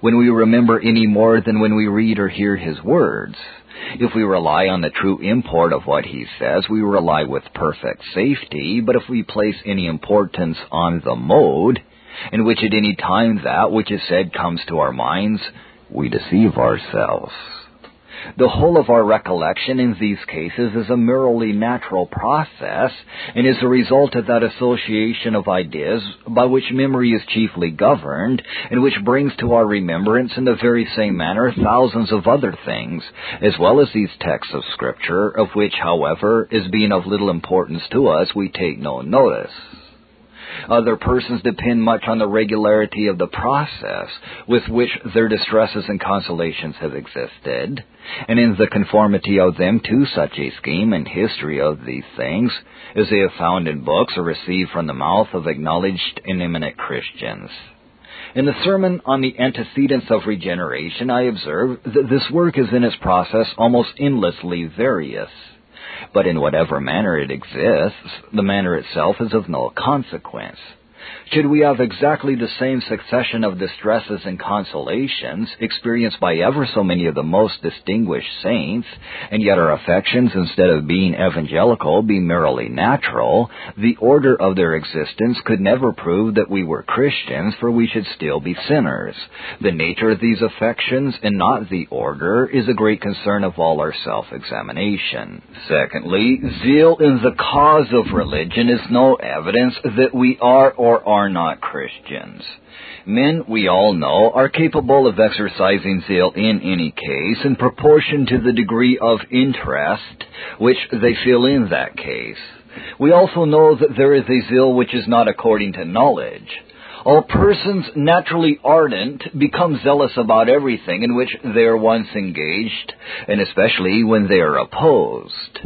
when 0.00 0.18
we 0.18 0.28
remember 0.28 0.78
any 0.78 1.06
more 1.06 1.40
than 1.40 1.60
when 1.60 1.74
we 1.76 1.86
read 1.86 2.18
or 2.18 2.28
hear 2.28 2.56
his 2.56 2.82
words. 2.82 3.36
If 4.00 4.14
we 4.14 4.22
rely 4.22 4.66
on 4.66 4.80
the 4.80 4.90
true 4.90 5.20
import 5.20 5.72
of 5.72 5.84
what 5.84 6.04
he 6.04 6.26
says, 6.38 6.64
we 6.68 6.80
rely 6.80 7.24
with 7.24 7.44
perfect 7.54 8.02
safety, 8.14 8.80
but 8.80 8.96
if 8.96 9.02
we 9.08 9.22
place 9.22 9.56
any 9.64 9.86
importance 9.86 10.58
on 10.70 11.00
the 11.04 11.14
mode 11.14 11.80
in 12.32 12.44
which 12.44 12.58
at 12.58 12.74
any 12.74 12.96
time 12.96 13.40
that 13.44 13.70
which 13.70 13.90
is 13.92 14.00
said 14.08 14.32
comes 14.32 14.60
to 14.68 14.78
our 14.78 14.92
minds, 14.92 15.40
we 15.90 16.08
deceive 16.08 16.56
ourselves. 16.56 17.32
The 18.36 18.48
whole 18.48 18.78
of 18.78 18.90
our 18.90 19.04
recollection 19.04 19.80
in 19.80 19.96
these 19.98 20.18
cases 20.26 20.74
is 20.74 20.90
a 20.90 20.96
merely 20.96 21.52
natural 21.52 22.06
process 22.06 22.92
and 23.34 23.46
is 23.46 23.56
a 23.62 23.68
result 23.68 24.14
of 24.14 24.26
that 24.26 24.42
association 24.42 25.34
of 25.34 25.48
ideas 25.48 26.02
by 26.26 26.44
which 26.44 26.70
memory 26.72 27.10
is 27.10 27.22
chiefly 27.28 27.70
governed 27.70 28.42
and 28.70 28.82
which 28.82 29.02
brings 29.04 29.34
to 29.36 29.54
our 29.54 29.66
remembrance 29.66 30.32
in 30.36 30.44
the 30.44 30.56
very 30.60 30.88
same 30.96 31.16
manner 31.16 31.52
thousands 31.52 32.12
of 32.12 32.26
other 32.26 32.56
things, 32.64 33.02
as 33.40 33.58
well 33.58 33.80
as 33.80 33.88
these 33.92 34.10
texts 34.20 34.54
of 34.54 34.62
Scripture, 34.72 35.28
of 35.28 35.48
which, 35.54 35.74
however, 35.80 36.48
as 36.52 36.70
being 36.70 36.92
of 36.92 37.06
little 37.06 37.30
importance 37.30 37.82
to 37.92 38.08
us, 38.08 38.34
we 38.34 38.48
take 38.48 38.78
no 38.78 39.00
notice. 39.00 39.52
Other 40.68 40.96
persons 40.96 41.42
depend 41.42 41.82
much 41.82 42.04
on 42.06 42.18
the 42.18 42.28
regularity 42.28 43.06
of 43.06 43.18
the 43.18 43.26
process 43.26 44.08
with 44.46 44.68
which 44.68 44.90
their 45.14 45.28
distresses 45.28 45.84
and 45.88 46.00
consolations 46.00 46.76
have 46.80 46.94
existed, 46.94 47.84
and 48.28 48.38
in 48.38 48.56
the 48.56 48.66
conformity 48.66 49.38
of 49.38 49.56
them 49.56 49.80
to 49.80 50.06
such 50.06 50.38
a 50.38 50.52
scheme 50.58 50.92
and 50.92 51.06
history 51.06 51.60
of 51.60 51.84
these 51.84 52.04
things 52.16 52.52
as 52.94 53.08
they 53.10 53.18
have 53.18 53.32
found 53.38 53.68
in 53.68 53.84
books 53.84 54.14
or 54.16 54.22
received 54.22 54.70
from 54.70 54.86
the 54.86 54.94
mouth 54.94 55.28
of 55.32 55.46
acknowledged 55.46 56.20
and 56.24 56.42
eminent 56.42 56.76
Christians. 56.76 57.50
In 58.34 58.44
the 58.44 58.62
sermon 58.62 59.00
on 59.04 59.20
the 59.20 59.38
antecedents 59.38 60.06
of 60.10 60.26
regeneration, 60.26 61.10
I 61.10 61.22
observe 61.22 61.80
that 61.84 62.08
this 62.10 62.30
work 62.30 62.58
is 62.58 62.68
in 62.72 62.84
its 62.84 62.96
process 62.96 63.46
almost 63.56 63.90
endlessly 63.98 64.64
various. 64.64 65.30
But 66.12 66.26
in 66.26 66.40
whatever 66.40 66.80
manner 66.80 67.18
it 67.18 67.30
exists, 67.30 68.10
the 68.32 68.42
manner 68.42 68.76
itself 68.76 69.16
is 69.20 69.32
of 69.32 69.48
no 69.48 69.70
consequence. 69.76 70.58
Should 71.32 71.46
we 71.46 71.60
have 71.60 71.80
exactly 71.80 72.34
the 72.34 72.48
same 72.58 72.80
succession 72.88 73.44
of 73.44 73.58
distresses 73.58 74.20
and 74.24 74.40
consolations 74.40 75.48
experienced 75.60 76.20
by 76.20 76.36
ever 76.36 76.66
so 76.74 76.82
many 76.82 77.06
of 77.06 77.14
the 77.14 77.22
most 77.22 77.62
distinguished 77.62 78.42
saints, 78.42 78.88
and 79.30 79.42
yet 79.42 79.58
our 79.58 79.72
affections, 79.72 80.30
instead 80.34 80.70
of 80.70 80.86
being 80.86 81.14
evangelical, 81.14 82.02
be 82.02 82.18
merely 82.18 82.68
natural, 82.68 83.50
the 83.76 83.96
order 83.96 84.34
of 84.40 84.56
their 84.56 84.74
existence 84.74 85.38
could 85.44 85.60
never 85.60 85.92
prove 85.92 86.36
that 86.36 86.50
we 86.50 86.64
were 86.64 86.82
Christians, 86.82 87.54
for 87.60 87.70
we 87.70 87.86
should 87.86 88.06
still 88.16 88.40
be 88.40 88.56
sinners. 88.66 89.14
The 89.60 89.72
nature 89.72 90.10
of 90.10 90.20
these 90.20 90.40
affections, 90.40 91.14
and 91.22 91.36
not 91.36 91.68
the 91.68 91.86
order, 91.90 92.46
is 92.46 92.68
a 92.68 92.74
great 92.74 93.02
concern 93.02 93.44
of 93.44 93.58
all 93.58 93.80
our 93.80 93.94
self-examination. 94.04 95.42
Secondly, 95.68 96.40
zeal 96.62 96.96
in 97.00 97.20
the 97.22 97.36
cause 97.38 97.88
of 97.92 98.14
religion 98.14 98.70
is 98.70 98.80
no 98.90 99.14
evidence 99.16 99.74
that 99.84 100.14
we 100.14 100.38
are 100.40 100.72
or 100.72 100.87
are 100.96 101.28
not 101.28 101.60
Christians. 101.60 102.42
Men, 103.06 103.44
we 103.48 103.68
all 103.68 103.94
know, 103.94 104.30
are 104.34 104.48
capable 104.48 105.06
of 105.06 105.18
exercising 105.18 106.02
zeal 106.06 106.32
in 106.34 106.60
any 106.62 106.90
case 106.90 107.44
in 107.44 107.56
proportion 107.56 108.26
to 108.26 108.38
the 108.38 108.52
degree 108.52 108.98
of 109.00 109.18
interest 109.30 110.24
which 110.58 110.78
they 110.92 111.14
feel 111.24 111.46
in 111.46 111.68
that 111.70 111.96
case. 111.96 112.36
We 112.98 113.12
also 113.12 113.44
know 113.44 113.76
that 113.76 113.96
there 113.96 114.14
is 114.14 114.24
a 114.24 114.48
zeal 114.48 114.74
which 114.74 114.94
is 114.94 115.08
not 115.08 115.28
according 115.28 115.74
to 115.74 115.84
knowledge. 115.84 116.48
All 117.04 117.22
persons 117.22 117.86
naturally 117.96 118.58
ardent 118.62 119.38
become 119.38 119.80
zealous 119.82 120.12
about 120.16 120.48
everything 120.48 121.02
in 121.02 121.14
which 121.16 121.30
they 121.42 121.62
are 121.62 121.76
once 121.76 122.08
engaged, 122.14 122.92
and 123.26 123.40
especially 123.40 124.04
when 124.04 124.28
they 124.28 124.40
are 124.40 124.58
opposed. 124.58 125.58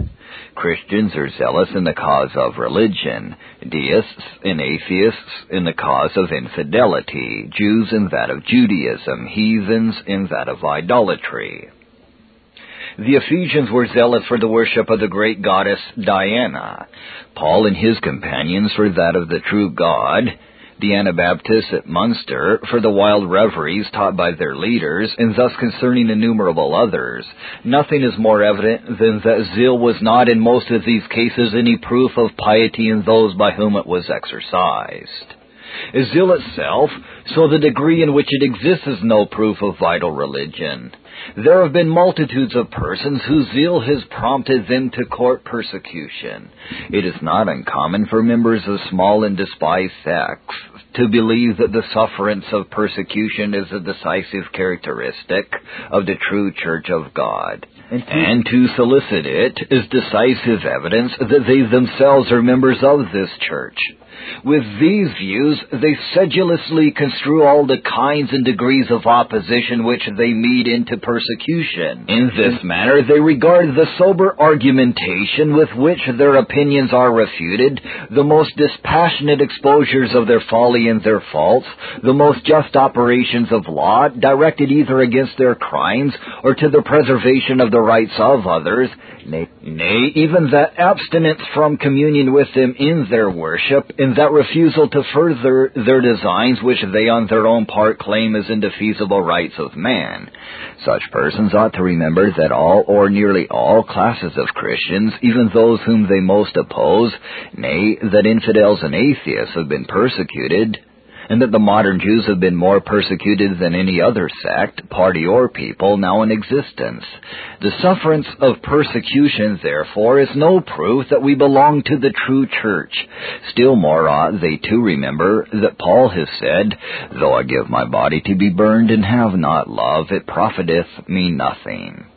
Christians 0.54 1.12
are 1.16 1.30
zealous 1.38 1.68
in 1.74 1.84
the 1.84 1.94
cause 1.94 2.30
of 2.34 2.58
religion, 2.58 3.36
deists 3.68 4.22
and 4.44 4.60
atheists 4.60 5.32
in 5.50 5.64
the 5.64 5.72
cause 5.72 6.10
of 6.16 6.30
infidelity, 6.30 7.50
Jews 7.56 7.88
in 7.92 8.08
that 8.12 8.30
of 8.30 8.44
Judaism, 8.44 9.26
heathens 9.26 9.94
in 10.06 10.28
that 10.30 10.48
of 10.48 10.62
idolatry. 10.64 11.70
The 12.98 13.16
Ephesians 13.16 13.70
were 13.70 13.88
zealous 13.94 14.24
for 14.28 14.38
the 14.38 14.48
worship 14.48 14.90
of 14.90 15.00
the 15.00 15.08
great 15.08 15.40
goddess 15.40 15.80
Diana, 15.98 16.86
Paul 17.34 17.66
and 17.66 17.76
his 17.76 17.98
companions 18.00 18.72
for 18.76 18.88
that 18.88 19.16
of 19.16 19.28
the 19.28 19.40
true 19.48 19.70
God, 19.70 20.24
the 20.82 20.94
Anabaptists 20.96 21.72
at 21.72 21.86
Munster 21.86 22.60
for 22.68 22.80
the 22.80 22.90
wild 22.90 23.30
reveries 23.30 23.86
taught 23.92 24.16
by 24.16 24.32
their 24.32 24.56
leaders, 24.56 25.10
and 25.16 25.34
thus 25.34 25.52
concerning 25.58 26.10
innumerable 26.10 26.74
others. 26.74 27.24
Nothing 27.64 28.02
is 28.02 28.18
more 28.18 28.42
evident 28.42 28.98
than 28.98 29.20
that 29.24 29.52
zeal 29.54 29.78
was 29.78 29.96
not 30.02 30.28
in 30.28 30.40
most 30.40 30.68
of 30.70 30.84
these 30.84 31.06
cases 31.08 31.54
any 31.54 31.78
proof 31.78 32.10
of 32.16 32.36
piety 32.36 32.90
in 32.90 33.04
those 33.06 33.34
by 33.34 33.52
whom 33.52 33.76
it 33.76 33.86
was 33.86 34.10
exercised. 34.10 35.34
Zeal 36.12 36.32
itself, 36.32 36.90
so 37.34 37.48
the 37.48 37.58
degree 37.58 38.02
in 38.02 38.12
which 38.12 38.28
it 38.28 38.42
exists 38.42 38.86
is 38.86 38.98
no 39.02 39.24
proof 39.24 39.58
of 39.62 39.78
vital 39.78 40.10
religion. 40.10 40.92
There 41.36 41.62
have 41.62 41.72
been 41.72 41.88
multitudes 41.88 42.54
of 42.56 42.70
persons 42.70 43.20
whose 43.26 43.50
zeal 43.52 43.80
has 43.80 44.04
prompted 44.10 44.66
them 44.68 44.90
to 44.90 45.04
court 45.06 45.44
persecution. 45.44 46.50
It 46.90 47.04
is 47.04 47.14
not 47.22 47.48
uncommon 47.48 48.06
for 48.06 48.22
members 48.22 48.62
of 48.66 48.78
small 48.90 49.24
and 49.24 49.36
despised 49.36 49.92
sects 50.04 50.54
to 50.94 51.08
believe 51.08 51.56
that 51.56 51.72
the 51.72 51.82
sufferance 51.94 52.44
of 52.52 52.70
persecution 52.70 53.54
is 53.54 53.66
a 53.72 53.80
decisive 53.80 54.52
characteristic 54.52 55.52
of 55.90 56.06
the 56.06 56.16
true 56.28 56.52
Church 56.52 56.90
of 56.90 57.14
God, 57.14 57.66
and 57.90 58.44
to 58.44 58.68
solicit 58.76 59.26
it 59.26 59.58
as 59.70 59.88
decisive 59.88 60.66
evidence 60.66 61.12
that 61.18 61.44
they 61.46 61.62
themselves 61.62 62.30
are 62.30 62.42
members 62.42 62.78
of 62.82 63.06
this 63.12 63.30
Church. 63.48 63.78
With 64.44 64.64
these 64.80 65.08
views, 65.18 65.60
they 65.70 65.96
sedulously 66.14 66.90
construe 66.90 67.44
all 67.44 67.66
the 67.66 67.78
kinds 67.78 68.30
and 68.32 68.44
degrees 68.44 68.86
of 68.90 69.06
opposition 69.06 69.84
which 69.84 70.02
they 70.16 70.32
meet 70.32 70.66
into 70.66 70.96
persecution. 70.96 72.06
In 72.08 72.30
this 72.36 72.62
manner, 72.64 73.02
they 73.02 73.20
regard 73.20 73.68
the 73.74 73.86
sober 73.98 74.34
argumentation 74.38 75.54
with 75.56 75.68
which 75.76 76.00
their 76.18 76.36
opinions 76.36 76.92
are 76.92 77.12
refuted, 77.12 77.80
the 78.10 78.24
most 78.24 78.56
dispassionate 78.56 79.40
exposures 79.40 80.10
of 80.14 80.26
their 80.26 80.42
folly 80.50 80.88
and 80.88 81.02
their 81.02 81.22
faults, 81.32 81.66
the 82.02 82.12
most 82.12 82.44
just 82.44 82.74
operations 82.74 83.48
of 83.52 83.68
law, 83.68 84.08
directed 84.08 84.70
either 84.70 85.00
against 85.00 85.38
their 85.38 85.54
crimes 85.54 86.12
or 86.42 86.54
to 86.54 86.68
the 86.68 86.82
preservation 86.82 87.60
of 87.60 87.70
the 87.70 87.80
rights 87.80 88.12
of 88.18 88.46
others, 88.46 88.88
nay, 89.26 89.48
nay, 89.62 90.12
even 90.14 90.50
that 90.50 90.78
abstinence 90.78 91.40
from 91.54 91.76
communion 91.76 92.32
with 92.32 92.48
them 92.54 92.74
in 92.78 93.06
their 93.10 93.30
worship, 93.30 93.92
in 94.02 94.14
that 94.14 94.32
refusal 94.32 94.88
to 94.88 95.02
further 95.14 95.70
their 95.86 96.00
designs 96.00 96.58
which 96.60 96.82
they 96.92 97.08
on 97.08 97.28
their 97.28 97.46
own 97.46 97.66
part 97.66 98.00
claim 98.00 98.34
as 98.34 98.50
indefeasible 98.50 99.22
rights 99.22 99.54
of 99.58 99.76
man. 99.76 100.28
Such 100.84 101.02
persons 101.12 101.54
ought 101.54 101.74
to 101.74 101.84
remember 101.84 102.32
that 102.32 102.50
all 102.50 102.82
or 102.88 103.08
nearly 103.10 103.46
all 103.48 103.84
classes 103.84 104.32
of 104.36 104.48
Christians, 104.48 105.12
even 105.22 105.50
those 105.54 105.78
whom 105.86 106.08
they 106.08 106.18
most 106.18 106.56
oppose, 106.56 107.12
nay, 107.56 107.96
that 108.02 108.26
infidels 108.26 108.80
and 108.82 108.92
atheists 108.92 109.54
have 109.54 109.68
been 109.68 109.84
persecuted, 109.84 110.78
and 111.32 111.40
that 111.40 111.50
the 111.50 111.58
modern 111.58 111.98
Jews 111.98 112.26
have 112.26 112.40
been 112.40 112.54
more 112.54 112.82
persecuted 112.82 113.58
than 113.58 113.74
any 113.74 114.02
other 114.02 114.28
sect, 114.42 114.86
party, 114.90 115.24
or 115.24 115.48
people 115.48 115.96
now 115.96 116.22
in 116.22 116.30
existence. 116.30 117.04
The 117.62 117.70
sufferance 117.80 118.26
of 118.38 118.60
persecution, 118.60 119.58
therefore, 119.62 120.20
is 120.20 120.28
no 120.36 120.60
proof 120.60 121.06
that 121.08 121.22
we 121.22 121.34
belong 121.34 121.84
to 121.84 121.96
the 121.96 122.12
true 122.26 122.46
church. 122.60 122.92
Still 123.50 123.76
more 123.76 124.10
ought 124.10 124.42
they 124.42 124.58
to 124.58 124.76
remember 124.76 125.46
that 125.54 125.78
Paul 125.78 126.10
has 126.10 126.28
said, 126.38 126.78
Though 127.18 127.32
I 127.32 127.44
give 127.44 127.70
my 127.70 127.86
body 127.86 128.20
to 128.26 128.34
be 128.34 128.50
burned 128.50 128.90
and 128.90 129.02
have 129.02 129.32
not 129.32 129.70
love, 129.70 130.08
it 130.10 130.26
profiteth 130.26 131.08
me 131.08 131.30
nothing. 131.30 132.11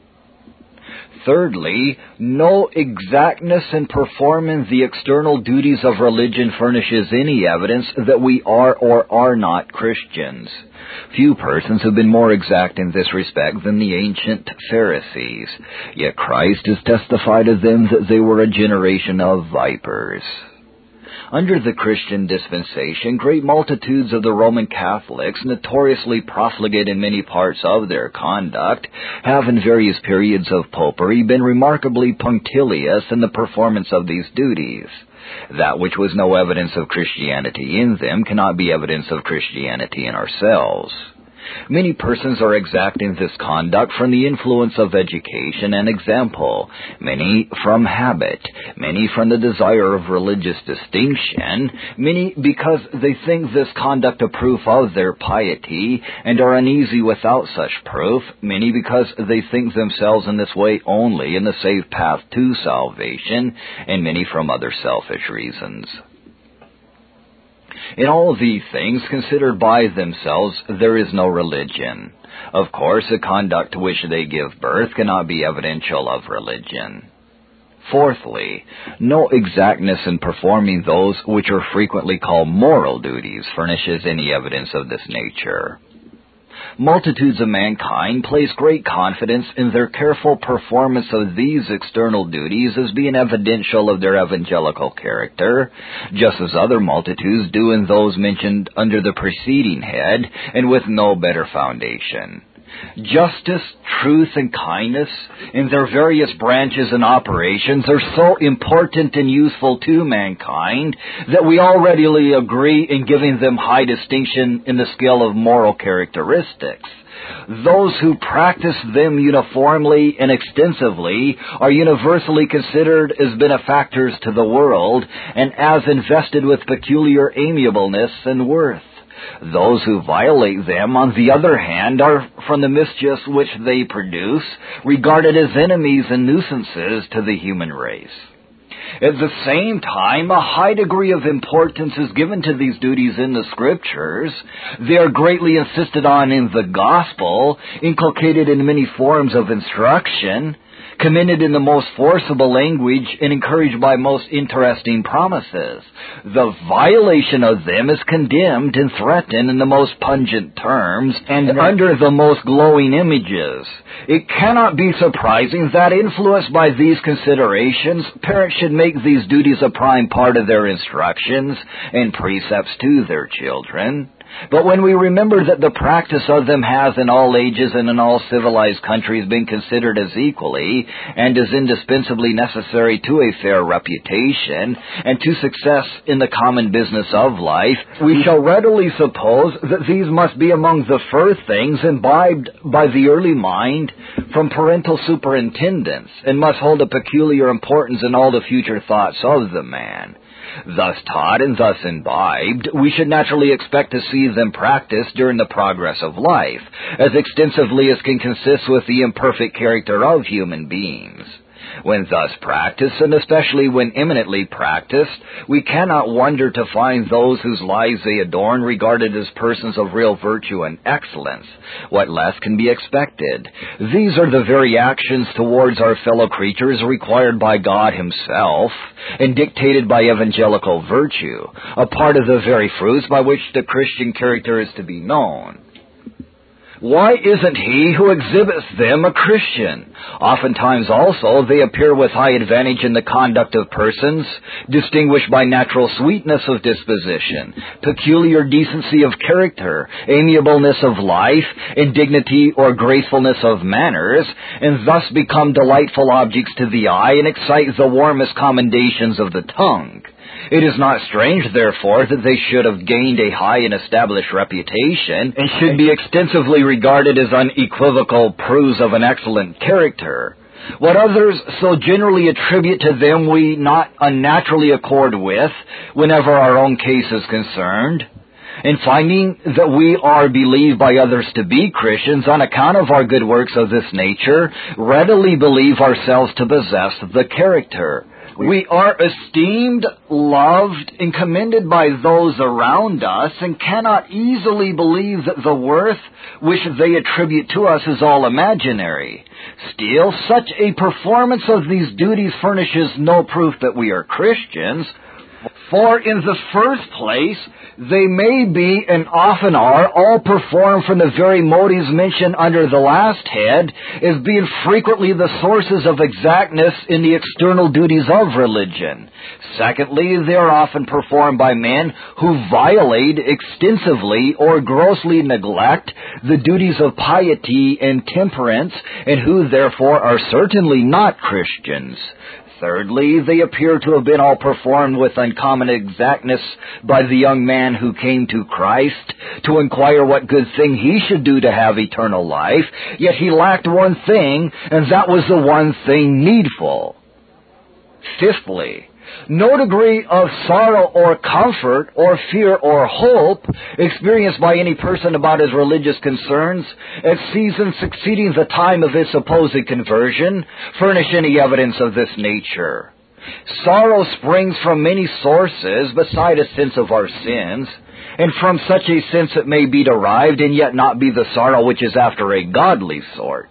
Thirdly, 1.26 1.98
no 2.20 2.70
exactness 2.72 3.64
in 3.74 3.88
performing 3.88 4.68
the 4.70 4.84
external 4.84 5.40
duties 5.40 5.80
of 5.84 6.00
religion 6.00 6.54
furnishes 6.60 7.08
any 7.12 7.48
evidence 7.48 7.86
that 8.08 8.22
we 8.22 8.44
are 8.46 8.76
or 8.76 9.12
are 9.12 9.36
not 9.36 9.72
Christians. 9.72 10.50
Few 11.16 11.34
persons 11.36 11.82
have 11.82 11.96
been 11.96 12.10
more 12.10 12.32
exact 12.32 12.78
in 12.78 12.92
this 12.92 13.12
respect 13.14 13.64
than 13.64 13.80
the 13.80 13.96
ancient 13.96 14.50
Pharisees, 14.70 15.48
yet 15.96 16.16
Christ 16.16 16.66
has 16.66 16.78
testified 16.86 17.48
of 17.48 17.62
them 17.62 17.88
that 17.92 18.08
they 18.08 18.20
were 18.20 18.42
a 18.42 18.48
generation 18.48 19.20
of 19.20 19.48
vipers. 19.52 20.24
Under 21.32 21.60
the 21.60 21.74
Christian 21.74 22.28
dispensation, 22.28 23.18
great 23.18 23.44
multitudes 23.44 24.14
of 24.14 24.22
the 24.22 24.32
Roman 24.32 24.68
Catholics, 24.68 25.40
notoriously 25.44 26.22
profligate 26.22 26.88
in 26.88 27.00
many 27.00 27.24
parts 27.24 27.60
of 27.64 27.90
their 27.90 28.10
conduct, 28.10 28.88
have 29.24 29.48
in 29.48 29.64
various 29.64 29.98
periods 30.04 30.48
of 30.52 30.72
popery 30.72 31.24
been 31.24 31.42
remarkably 31.42 32.14
punctilious 32.14 33.04
in 33.10 33.22
the 33.22 33.28
performance 33.28 33.88
of 33.92 34.06
these 34.06 34.26
duties. 34.36 34.88
That 35.58 35.80
which 35.80 35.98
was 35.98 36.12
no 36.16 36.36
evidence 36.36 36.72
of 36.76 36.90
Christianity 36.90 37.82
in 37.82 37.98
them 38.00 38.24
cannot 38.24 38.58
be 38.58 38.72
evidence 38.72 39.06
of 39.10 39.24
Christianity 39.24 40.06
in 40.06 40.14
ourselves. 40.14 40.94
Many 41.70 41.94
persons 41.94 42.42
are 42.42 42.56
exacting 42.56 43.16
this 43.16 43.32
conduct 43.40 43.94
from 43.98 44.12
the 44.12 44.28
influence 44.28 44.74
of 44.78 44.96
education 44.96 45.74
and 45.74 45.90
example, 45.90 46.70
many 47.00 47.50
from 47.64 47.86
habit, 47.86 48.40
many 48.78 49.10
from 49.14 49.30
the 49.30 49.38
desire 49.38 49.96
of 49.96 50.10
religious 50.10 50.58
distinction, 50.66 51.72
many 51.98 52.34
because 52.40 52.82
they 52.94 53.16
think 53.26 53.54
this 53.54 53.68
conduct 53.76 54.22
a 54.22 54.30
proof 54.30 54.62
of 54.66 54.94
their 54.94 55.14
piety 55.14 56.02
and 56.24 56.40
are 56.40 56.56
uneasy 56.56 57.02
without 57.02 57.48
such 57.56 57.72
proof, 57.86 58.24
many 58.42 58.72
because 58.72 59.08
they 59.28 59.42
think 59.52 59.74
themselves 59.74 60.28
in 60.28 60.38
this 60.38 60.56
way 60.56 60.82
only 60.86 61.36
in 61.36 61.44
the 61.44 61.54
safe 61.62 61.90
path 61.90 62.22
to 62.34 62.54
salvation, 62.64 63.56
and 63.88 64.04
many 64.04 64.26
from 64.32 64.50
other 64.50 64.72
selfish 64.82 65.30
reasons. 65.30 65.86
In 67.98 68.08
all 68.08 68.36
these 68.36 68.64
things, 68.72 69.02
considered 69.10 69.60
by 69.60 69.88
themselves, 69.88 70.56
there 70.80 70.98
is 70.98 71.14
no 71.14 71.28
religion. 71.28 72.14
Of 72.54 72.72
course, 72.72 73.06
the 73.10 73.20
conduct 73.20 73.74
to 73.74 73.80
which 73.80 74.04
they 74.10 74.26
give 74.26 74.60
birth 74.60 74.94
cannot 74.96 75.28
be 75.28 75.46
evidential 75.46 76.10
of 76.10 76.28
religion. 76.28 77.12
Fourthly, 77.92 78.66
no 79.00 79.30
exactness 79.30 80.00
in 80.08 80.18
performing 80.18 80.82
those 80.82 81.16
which 81.28 81.50
are 81.52 81.66
frequently 81.72 82.18
called 82.18 82.48
moral 82.48 83.00
duties 83.00 83.46
furnishes 83.56 84.06
any 84.06 84.34
evidence 84.34 84.70
of 84.74 84.90
this 84.90 85.04
nature 85.08 85.80
multitudes 86.78 87.40
of 87.42 87.48
mankind 87.48 88.24
place 88.24 88.50
great 88.56 88.86
confidence 88.86 89.46
in 89.58 89.72
their 89.72 89.88
careful 89.88 90.38
performance 90.38 91.08
of 91.12 91.36
these 91.36 91.64
external 91.70 92.26
duties 92.26 92.72
as 92.78 92.92
being 92.92 93.16
evidential 93.16 93.90
of 93.90 94.02
their 94.02 94.24
evangelical 94.24 94.92
character, 94.92 95.72
just 96.14 96.40
as 96.42 96.56
other 96.58 96.80
multitudes 96.80 97.52
do 97.52 97.72
in 97.72 97.86
those 97.88 98.18
mentioned 98.18 98.70
under 98.76 99.02
the 99.02 99.14
preceding 99.14 99.82
head, 99.82 100.30
and 100.54 100.70
with 100.70 100.84
no 100.88 101.16
better 101.16 101.48
foundation. 101.52 102.42
Justice, 102.98 103.62
truth, 104.02 104.30
and 104.36 104.54
kindness 104.54 105.10
in 105.54 105.70
their 105.70 105.86
various 105.92 106.32
branches 106.40 106.88
and 106.92 107.04
operations 107.04 107.86
are 107.88 108.02
so 108.16 108.36
important 108.38 109.16
and 109.16 109.30
useful 109.30 109.80
to 109.80 110.06
mankind 110.06 110.96
that 111.32 111.46
we 111.46 111.60
all 111.60 111.80
readily 111.80 112.34
agree 112.34 112.88
in 112.90 113.06
giving 113.06 113.40
them 113.40 113.58
high 113.58 113.86
distinction 113.86 114.64
in 114.66 114.78
the 114.78 114.86
scale 114.94 115.28
of 115.28 115.36
moral 115.36 115.74
characteristics. 115.74 116.90
Those 117.48 117.94
who 118.02 118.16
practice 118.16 118.76
them 118.94 119.20
uniformly 119.20 120.18
and 120.20 120.32
extensively 120.32 121.38
are 121.60 121.72
universally 121.72 122.48
considered 122.48 123.12
as 123.12 123.40
benefactors 123.40 124.14
to 124.24 124.32
the 124.32 124.44
world 124.44 125.06
and 125.36 125.54
as 125.58 125.84
invested 125.88 126.46
with 126.46 126.60
peculiar 126.68 127.32
amiableness 127.36 128.12
and 128.26 128.48
worth. 128.48 128.82
Those 129.42 129.84
who 129.84 130.02
violate 130.02 130.66
them, 130.66 130.96
on 130.98 131.14
the 131.16 131.32
other 131.32 131.58
hand, 131.58 132.02
are, 132.02 132.30
from 132.48 132.62
the 132.62 132.70
mischiefs 132.70 133.22
which 133.28 133.50
they 133.66 133.84
produce, 133.84 134.44
regarded 134.84 135.36
as 135.38 135.56
enemies 135.56 136.06
and 136.10 136.26
nuisances 136.26 137.06
to 137.12 137.22
the 137.22 137.36
human 137.36 137.72
race. 137.72 138.08
At 139.02 139.14
the 139.14 139.30
same 139.46 139.82
time, 139.82 140.32
a 140.32 140.40
high 140.40 140.74
degree 140.74 141.12
of 141.12 141.26
importance 141.26 141.94
is 141.98 142.12
given 142.14 142.42
to 142.44 142.56
these 142.56 142.78
duties 142.80 143.16
in 143.18 143.34
the 143.34 143.44
scriptures. 143.52 144.32
They 144.88 144.98
are 144.98 145.10
greatly 145.10 145.58
insisted 145.58 146.06
on 146.06 146.32
in 146.32 146.52
the 146.54 146.64
gospel, 146.64 147.58
inculcated 147.82 148.48
in 148.48 148.66
many 148.66 148.88
forms 148.98 149.36
of 149.36 149.50
instruction, 149.50 150.56
commended 151.00 151.42
in 151.42 151.52
the 151.52 151.60
most 151.60 151.88
forcible 151.96 152.52
language 152.54 153.08
and 153.22 153.32
encouraged 153.32 153.80
by 153.80 153.96
most 153.96 154.26
interesting 154.32 155.04
promises. 155.04 155.84
The 156.24 156.54
violation 156.68 157.44
of 157.44 157.66
them 157.66 157.90
is 157.90 158.00
condemned 158.08 158.76
and 158.76 158.92
threatened 158.98 159.50
in 159.50 159.60
the 159.60 159.66
most 159.66 160.00
pungent 160.00 160.56
terms 160.56 161.16
and 161.28 161.60
under 161.60 161.96
the 161.96 162.12
most 162.12 162.46
glowing 162.46 162.94
images. 162.94 163.68
It 164.08 164.28
cannot 164.30 164.76
be 164.76 164.94
surprising 165.00 165.70
that 165.74 165.94
influenced 165.94 166.54
by 166.54 166.72
these 166.72 166.98
considerations, 167.04 168.06
parents 168.22 168.56
should 168.60 168.72
make 168.72 168.96
these 169.04 169.28
duties 169.28 169.58
a 169.62 169.70
prime 169.70 170.10
part 170.10 170.38
of 170.38 170.48
their 170.48 170.68
instructions 170.68 171.58
and 171.94 172.14
precepts 172.14 172.72
to 172.82 173.06
their 173.08 173.28
children. 173.28 174.12
But 174.52 174.66
when 174.66 174.84
we 174.84 174.94
remember 174.94 175.46
that 175.46 175.62
the 175.62 175.72
practice 175.72 176.24
of 176.28 176.46
them 176.46 176.62
has 176.62 176.94
in 176.98 177.10
all 177.10 177.36
ages 177.36 177.72
and 177.74 177.90
in 177.90 178.00
all 178.00 178.22
civilized 178.30 178.82
countries 178.84 179.28
been 179.28 179.46
considered 179.46 179.98
as 179.98 180.16
equally 180.18 180.86
and 181.16 181.38
as 181.38 181.52
indispensably 181.52 182.34
necessary 182.34 183.00
to 183.00 183.22
a 183.22 183.42
fair 183.42 183.64
reputation 183.64 184.76
and 185.06 185.20
to 185.20 185.36
success 185.42 185.86
in 186.06 186.20
the 186.20 186.28
common 186.28 186.72
business 186.72 187.08
of 187.14 187.40
life, 187.40 187.78
we 188.04 188.24
shall 188.24 188.40
readily 188.40 188.90
suppose 188.98 189.54
that 189.64 189.88
these 189.88 190.08
must 190.08 190.38
be 190.38 190.52
among 190.52 190.82
the 190.84 191.00
first 191.12 191.42
things 191.48 191.80
imbibed 191.84 192.50
by 192.64 192.88
the 192.88 193.08
early 193.08 193.34
mind 193.34 193.92
from 194.34 194.50
parental 194.50 195.00
superintendence 195.08 196.10
and 196.26 196.40
must 196.40 196.60
hold 196.60 196.82
a 196.82 196.88
peculiar 196.88 197.50
importance 197.50 198.02
in 198.04 198.16
all 198.16 198.32
the 198.32 198.42
future 198.48 198.82
thoughts 198.88 199.18
of 199.24 199.52
the 199.52 199.64
man. 199.64 200.16
Thus 200.66 200.98
taught 201.08 201.42
and 201.42 201.58
thus 201.58 201.78
imbibed, 201.84 202.70
we 202.74 202.92
should 202.92 203.08
naturally 203.08 203.52
expect 203.52 203.92
to 203.92 204.02
see 204.12 204.28
them 204.28 204.52
practiced 204.52 205.16
during 205.16 205.38
the 205.38 205.46
progress 205.46 205.98
of 206.02 206.18
life, 206.18 206.62
as 207.00 207.14
extensively 207.14 207.90
as 207.92 208.02
can 208.02 208.20
consist 208.20 208.70
with 208.70 208.86
the 208.88 209.02
imperfect 209.02 209.56
character 209.56 210.04
of 210.06 210.26
human 210.26 210.68
beings. 210.68 211.26
When 211.86 212.08
thus 212.10 212.32
practiced, 212.42 213.00
and 213.00 213.14
especially 213.14 213.70
when 213.70 213.92
imminently 213.92 214.46
practiced, 214.46 215.12
we 215.48 215.62
cannot 215.62 216.10
wonder 216.10 216.50
to 216.50 216.66
find 216.74 217.08
those 217.08 217.40
whose 217.42 217.62
lives 217.62 218.00
they 218.04 218.18
adorn 218.18 218.64
regarded 218.64 219.16
as 219.16 219.28
persons 219.36 219.78
of 219.78 219.94
real 219.94 220.16
virtue 220.16 220.64
and 220.64 220.80
excellence. 220.84 221.46
What 221.92 222.10
less 222.10 222.34
can 222.42 222.58
be 222.58 222.72
expected? 222.72 223.48
These 223.80 224.18
are 224.18 224.32
the 224.32 224.46
very 224.48 224.80
actions 224.80 225.28
towards 225.36 225.80
our 225.80 225.96
fellow 226.04 226.28
creatures 226.28 226.82
required 226.84 227.40
by 227.40 227.60
God 227.60 227.94
Himself, 227.94 228.72
and 229.20 229.36
dictated 229.36 229.88
by 229.88 230.06
evangelical 230.06 230.88
virtue, 230.90 231.46
a 231.78 231.86
part 231.86 232.18
of 232.18 232.26
the 232.26 232.42
very 232.44 232.72
fruits 232.80 233.06
by 233.12 233.22
which 233.22 233.42
the 233.54 233.62
Christian 233.62 234.12
character 234.12 234.60
is 234.60 234.70
to 234.78 234.82
be 234.82 235.00
known. 235.00 235.65
Why 236.86 237.14
isn't 237.16 237.58
he 237.58 237.96
who 237.98 238.12
exhibits 238.12 238.68
them 238.78 239.06
a 239.06 239.12
Christian? 239.12 239.92
Oftentimes 240.22 240.88
also 240.88 241.44
they 241.44 241.62
appear 241.62 241.96
with 241.96 242.12
high 242.12 242.34
advantage 242.34 242.84
in 242.84 242.94
the 242.94 243.02
conduct 243.02 243.56
of 243.56 243.72
persons, 243.72 244.24
distinguished 244.70 245.32
by 245.32 245.46
natural 245.46 245.90
sweetness 245.98 246.44
of 246.48 246.62
disposition, 246.62 247.56
peculiar 247.82 248.44
decency 248.44 249.02
of 249.02 249.18
character, 249.18 249.90
amiableness 250.08 250.78
of 250.84 251.04
life, 251.04 251.48
indignity 251.76 252.54
or 252.56 252.74
gracefulness 252.74 253.38
of 253.42 253.64
manners, 253.64 254.28
and 254.62 254.88
thus 254.88 255.10
become 255.12 255.54
delightful 255.54 256.12
objects 256.12 256.52
to 256.60 256.70
the 256.70 256.90
eye 256.90 257.14
and 257.14 257.28
excite 257.28 257.76
the 257.80 257.88
warmest 257.88 258.36
commendations 258.36 259.20
of 259.20 259.34
the 259.34 259.42
tongue. 259.42 260.04
It 260.52 260.64
is 260.64 260.78
not 260.78 261.02
strange, 261.08 261.52
therefore, 261.54 262.06
that 262.06 262.24
they 262.24 262.38
should 262.50 262.66
have 262.66 262.86
gained 262.86 263.20
a 263.20 263.32
high 263.32 263.60
and 263.60 263.74
established 263.74 264.32
reputation, 264.32 265.34
and 265.36 265.50
should 265.60 265.78
be 265.78 265.90
extensively 265.90 266.64
regarded 266.64 267.18
as 267.18 267.34
unequivocal 267.34 268.34
proofs 268.34 268.80
of 268.80 268.94
an 268.94 269.04
excellent 269.04 269.60
character. 269.60 270.38
What 270.80 270.98
others 270.98 271.36
so 271.62 271.76
generally 271.76 272.28
attribute 272.28 272.82
to 272.82 272.98
them 273.00 273.30
we 273.30 273.56
not 273.56 273.92
unnaturally 274.00 274.72
accord 274.72 275.16
with, 275.16 275.52
whenever 275.94 276.32
our 276.32 276.58
own 276.58 276.78
case 276.78 277.12
is 277.12 277.24
concerned. 277.30 278.06
In 278.64 278.78
finding 278.86 279.38
that 279.58 279.70
we 279.70 279.98
are 280.02 280.30
believed 280.30 280.80
by 280.80 280.96
others 280.96 281.26
to 281.36 281.44
be 281.44 281.72
Christians 281.72 282.28
on 282.28 282.42
account 282.42 282.78
of 282.78 282.90
our 282.90 283.04
good 283.04 283.24
works 283.24 283.52
of 283.56 283.70
this 283.70 283.84
nature, 283.94 284.52
readily 284.78 285.36
believe 285.36 285.80
ourselves 285.80 286.34
to 286.38 286.46
possess 286.46 286.94
the 287.14 287.26
character. 287.26 288.06
We 288.38 288.66
are 288.66 288.98
esteemed, 289.00 289.86
loved, 290.10 290.92
and 291.00 291.14
commended 291.14 291.70
by 291.70 291.90
those 292.04 292.36
around 292.38 293.02
us 293.02 293.32
and 293.40 293.60
cannot 293.60 294.12
easily 294.12 294.74
believe 294.74 295.26
that 295.26 295.42
the 295.42 295.54
worth 295.54 296.00
which 296.42 296.60
they 296.78 296.96
attribute 296.96 297.50
to 297.54 297.68
us 297.68 297.82
is 297.88 298.02
all 298.02 298.26
imaginary. 298.26 299.24
Still, 299.74 300.14
such 300.28 300.50
a 300.60 300.74
performance 300.74 301.44
of 301.48 301.70
these 301.70 301.96
duties 301.96 302.34
furnishes 302.42 302.92
no 302.98 303.24
proof 303.24 303.56
that 303.62 303.76
we 303.76 303.92
are 303.92 304.04
Christians, 304.04 304.86
for 305.70 306.00
in 306.00 306.22
the 306.22 306.36
first 306.54 306.84
place, 306.92 307.38
they 307.78 308.06
may 308.08 308.46
be 308.46 308.86
and 308.88 309.08
often 309.08 309.56
are 309.56 309.90
all 309.90 310.20
performed 310.20 310.86
from 310.86 311.00
the 311.00 311.12
very 311.18 311.42
motives 311.42 311.88
mentioned 311.90 312.36
under 312.38 312.70
the 312.70 312.78
last 312.78 313.28
head 313.28 313.72
as 314.02 314.24
being 314.24 314.48
frequently 314.64 315.12
the 315.12 315.42
sources 315.42 315.86
of 315.86 316.00
exactness 316.00 316.74
in 316.88 317.02
the 317.02 317.16
external 317.16 317.70
duties 317.70 318.06
of 318.10 318.38
religion. 318.38 319.10
Secondly, 319.58 320.18
they 320.26 320.36
are 320.36 320.52
often 320.52 320.86
performed 320.86 321.38
by 321.38 321.54
men 321.54 321.94
who 322.20 322.48
violate 322.50 323.20
extensively 323.20 324.36
or 324.38 324.62
grossly 324.62 325.22
neglect 325.22 325.92
the 326.24 326.38
duties 326.38 326.76
of 326.80 326.96
piety 326.96 327.78
and 327.82 328.06
temperance 328.08 328.74
and 329.06 329.20
who 329.20 329.50
therefore 329.50 330.00
are 330.00 330.20
certainly 330.32 330.84
not 330.84 331.18
Christians. 331.18 331.98
Thirdly, 332.60 333.20
they 333.20 333.42
appear 333.42 333.80
to 333.80 333.92
have 333.96 334.06
been 334.06 334.22
all 334.22 334.38
performed 334.38 334.98
with 334.98 335.18
uncommon 335.18 335.70
exactness 335.70 336.42
by 336.84 337.04
the 337.04 337.16
young 337.16 337.46
man 337.46 337.76
who 337.76 337.94
came 337.94 338.28
to 338.28 338.46
Christ 338.46 339.14
to 339.44 339.60
inquire 339.60 340.06
what 340.06 340.28
good 340.28 340.48
thing 340.56 340.76
he 340.78 341.02
should 341.08 341.24
do 341.24 341.42
to 341.42 341.52
have 341.52 341.78
eternal 341.78 342.26
life, 342.26 342.66
yet 342.98 343.16
he 343.16 343.30
lacked 343.30 343.68
one 343.68 343.96
thing, 344.08 344.52
and 344.72 344.92
that 344.92 345.10
was 345.10 345.24
the 345.28 345.38
one 345.38 345.76
thing 345.86 346.24
needful. 346.24 346.96
Fifthly, 348.20 348.88
no 349.30 349.58
degree 349.58 350.06
of 350.06 350.28
sorrow 350.48 350.86
or 350.86 351.18
comfort 351.18 351.92
or 351.96 352.20
fear 352.32 352.56
or 352.56 352.88
hope 352.88 353.46
experienced 353.78 354.40
by 354.40 354.58
any 354.58 354.76
person 354.76 355.16
about 355.16 355.40
his 355.40 355.54
religious 355.54 355.98
concerns 356.02 356.66
at 357.04 357.18
seasons 357.34 357.76
succeeding 357.80 358.34
the 358.36 358.46
time 358.46 358.84
of 358.84 358.92
his 358.92 359.10
supposed 359.12 359.56
conversion 359.68 360.46
furnish 360.80 361.08
any 361.14 361.40
evidence 361.40 361.76
of 361.80 361.94
this 361.94 362.10
nature. 362.18 362.94
Sorrow 363.64 364.06
springs 364.18 364.56
from 364.64 364.84
many 364.84 365.08
sources 365.24 365.92
beside 365.96 366.40
a 366.40 366.54
sense 366.56 366.74
of 366.78 366.92
our 366.92 367.08
sins, 367.08 367.68
and 368.18 368.32
from 368.40 368.60
such 368.68 368.84
a 368.88 369.02
sense 369.12 369.32
it 369.36 369.48
may 369.48 369.66
be 369.66 369.84
derived 369.84 370.42
and 370.42 370.56
yet 370.56 370.76
not 370.76 371.00
be 371.00 371.12
the 371.12 371.26
sorrow 371.34 371.66
which 371.66 371.84
is 371.84 371.96
after 372.00 372.34
a 372.34 372.46
godly 372.46 373.02
sort. 373.16 373.50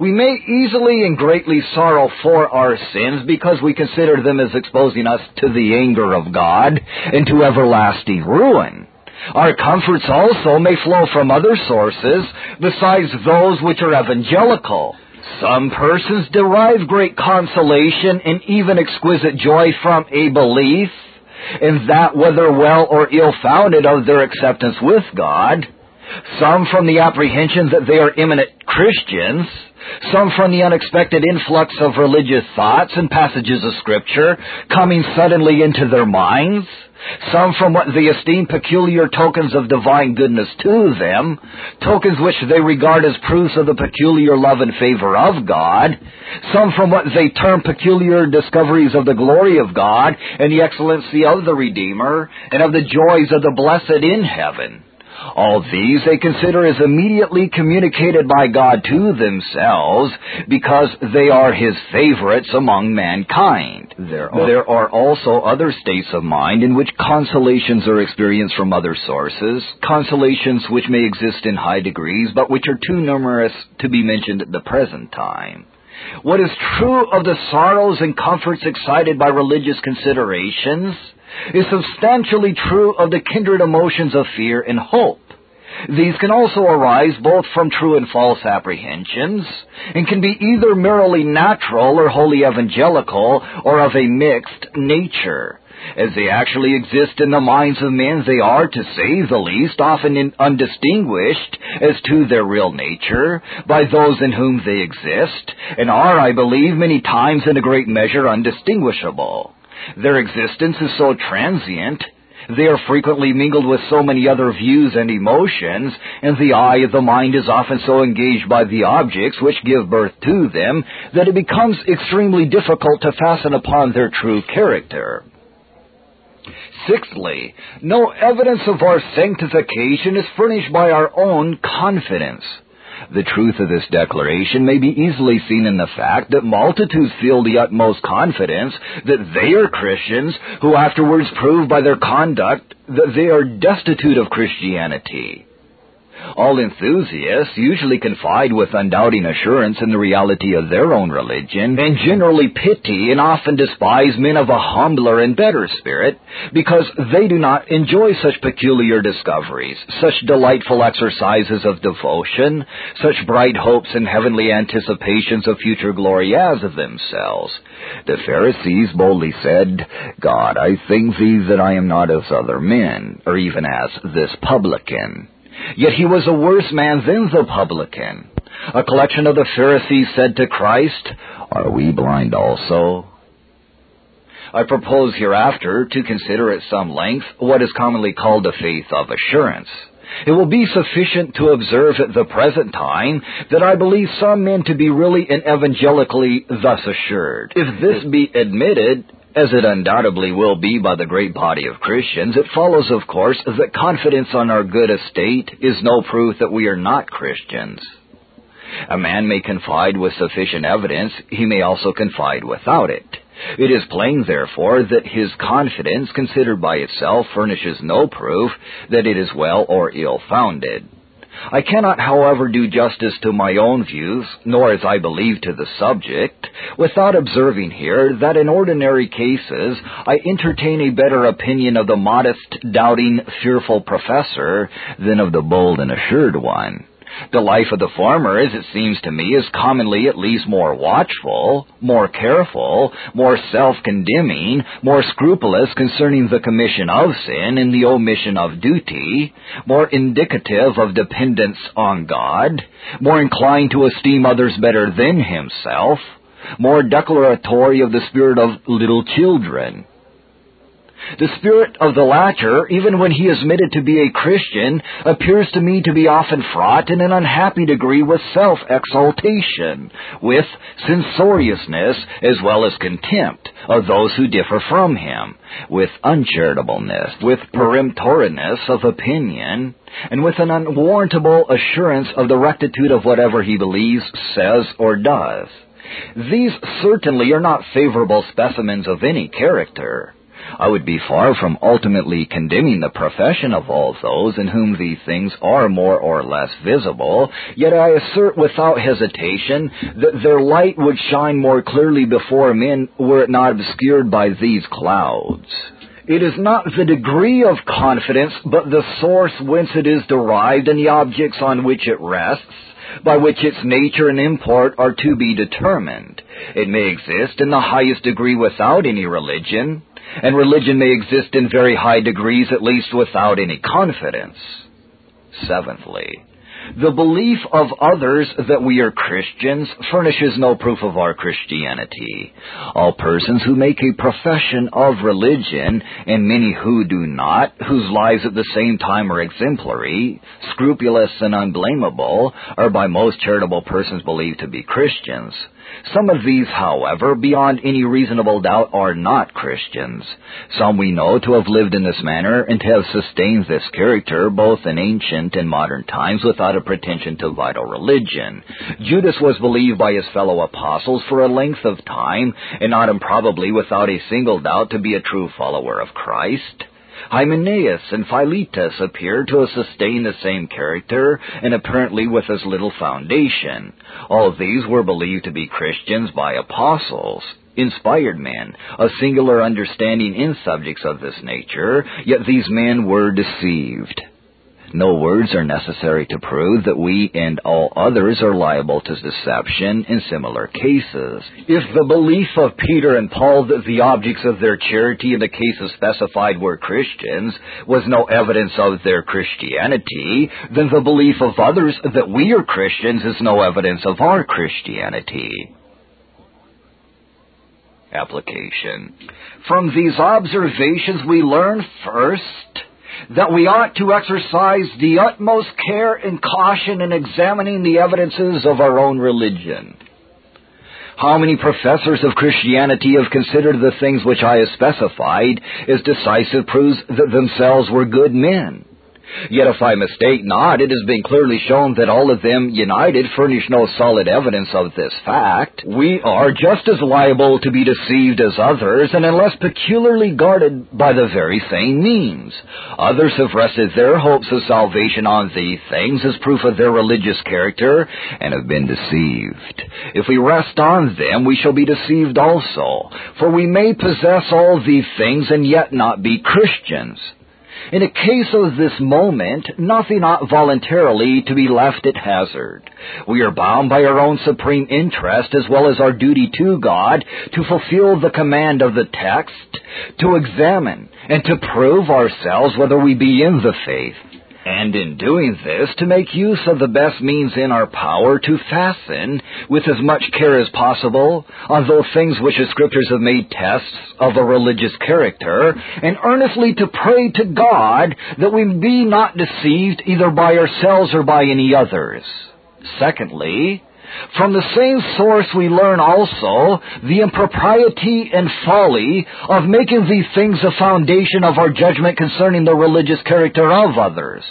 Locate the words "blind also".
181.92-183.06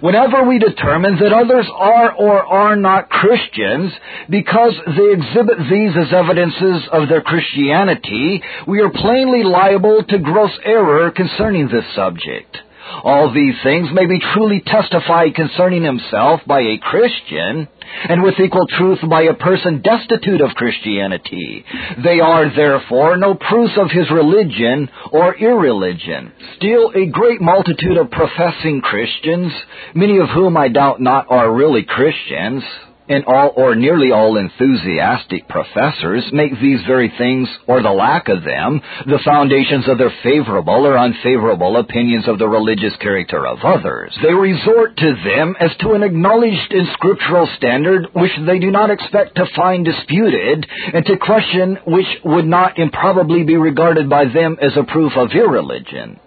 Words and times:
Whenever 0.00 0.44
we 0.44 0.58
determine 0.58 1.16
that 1.18 1.32
others 1.32 1.66
are 1.72 2.12
or 2.12 2.44
are 2.44 2.76
not 2.76 3.08
Christians 3.08 3.92
because 4.28 4.74
they 4.86 5.12
exhibit 5.12 5.58
these 5.70 5.92
as 5.96 6.12
evidences 6.12 6.88
of 6.92 7.08
their 7.08 7.22
Christianity, 7.22 8.42
we 8.66 8.80
are 8.80 8.90
plainly 8.90 9.44
liable 9.44 10.02
to 10.08 10.18
gross 10.18 10.52
error 10.64 11.10
concerning 11.10 11.68
this 11.68 11.84
subject. 11.94 12.58
All 13.04 13.32
these 13.32 13.54
things 13.62 13.88
may 13.92 14.06
be 14.06 14.20
truly 14.34 14.62
testified 14.66 15.34
concerning 15.34 15.82
himself 15.82 16.40
by 16.46 16.60
a 16.60 16.78
Christian, 16.78 17.68
and 18.08 18.22
with 18.22 18.38
equal 18.38 18.66
truth 18.66 18.98
by 19.08 19.22
a 19.22 19.34
person 19.34 19.82
destitute 19.82 20.40
of 20.40 20.54
Christianity. 20.54 21.64
They 22.02 22.20
are 22.20 22.54
therefore 22.54 23.16
no 23.16 23.34
proofs 23.34 23.74
of 23.76 23.90
his 23.90 24.10
religion 24.10 24.88
or 25.12 25.34
irreligion. 25.36 26.32
Still, 26.56 26.92
a 26.94 27.06
great 27.06 27.40
multitude 27.40 27.96
of 27.96 28.10
professing 28.10 28.80
Christians, 28.80 29.52
many 29.94 30.18
of 30.18 30.28
whom 30.30 30.56
I 30.56 30.68
doubt 30.68 31.00
not 31.00 31.26
are 31.28 31.52
really 31.52 31.84
Christians, 31.84 32.62
and 33.08 33.24
all 33.26 33.52
or 33.56 33.74
nearly 33.74 34.10
all 34.12 34.36
enthusiastic 34.36 35.48
professors 35.48 36.24
make 36.32 36.52
these 36.60 36.80
very 36.86 37.12
things, 37.16 37.48
or 37.66 37.82
the 37.82 37.90
lack 37.90 38.28
of 38.28 38.44
them, 38.44 38.80
the 39.06 39.20
foundations 39.24 39.88
of 39.88 39.98
their 39.98 40.12
favorable 40.22 40.86
or 40.86 40.98
unfavorable 40.98 41.76
opinions 41.76 42.28
of 42.28 42.38
the 42.38 42.48
religious 42.48 42.94
character 43.00 43.46
of 43.46 43.58
others. 43.62 44.16
They 44.22 44.34
resort 44.34 44.96
to 44.96 45.14
them 45.24 45.56
as 45.60 45.70
to 45.80 45.92
an 45.92 46.02
acknowledged 46.02 46.72
and 46.72 46.88
scriptural 46.92 47.48
standard 47.56 48.06
which 48.12 48.32
they 48.46 48.58
do 48.58 48.70
not 48.70 48.90
expect 48.90 49.36
to 49.36 49.46
find 49.54 49.84
disputed, 49.84 50.66
and 50.92 51.04
to 51.06 51.16
question 51.16 51.78
which 51.86 52.06
would 52.24 52.46
not 52.46 52.78
improbably 52.78 53.44
be 53.44 53.56
regarded 53.56 54.08
by 54.08 54.24
them 54.24 54.56
as 54.60 54.76
a 54.76 54.84
proof 54.84 55.12
of 55.16 55.30
irreligion. 55.32 56.18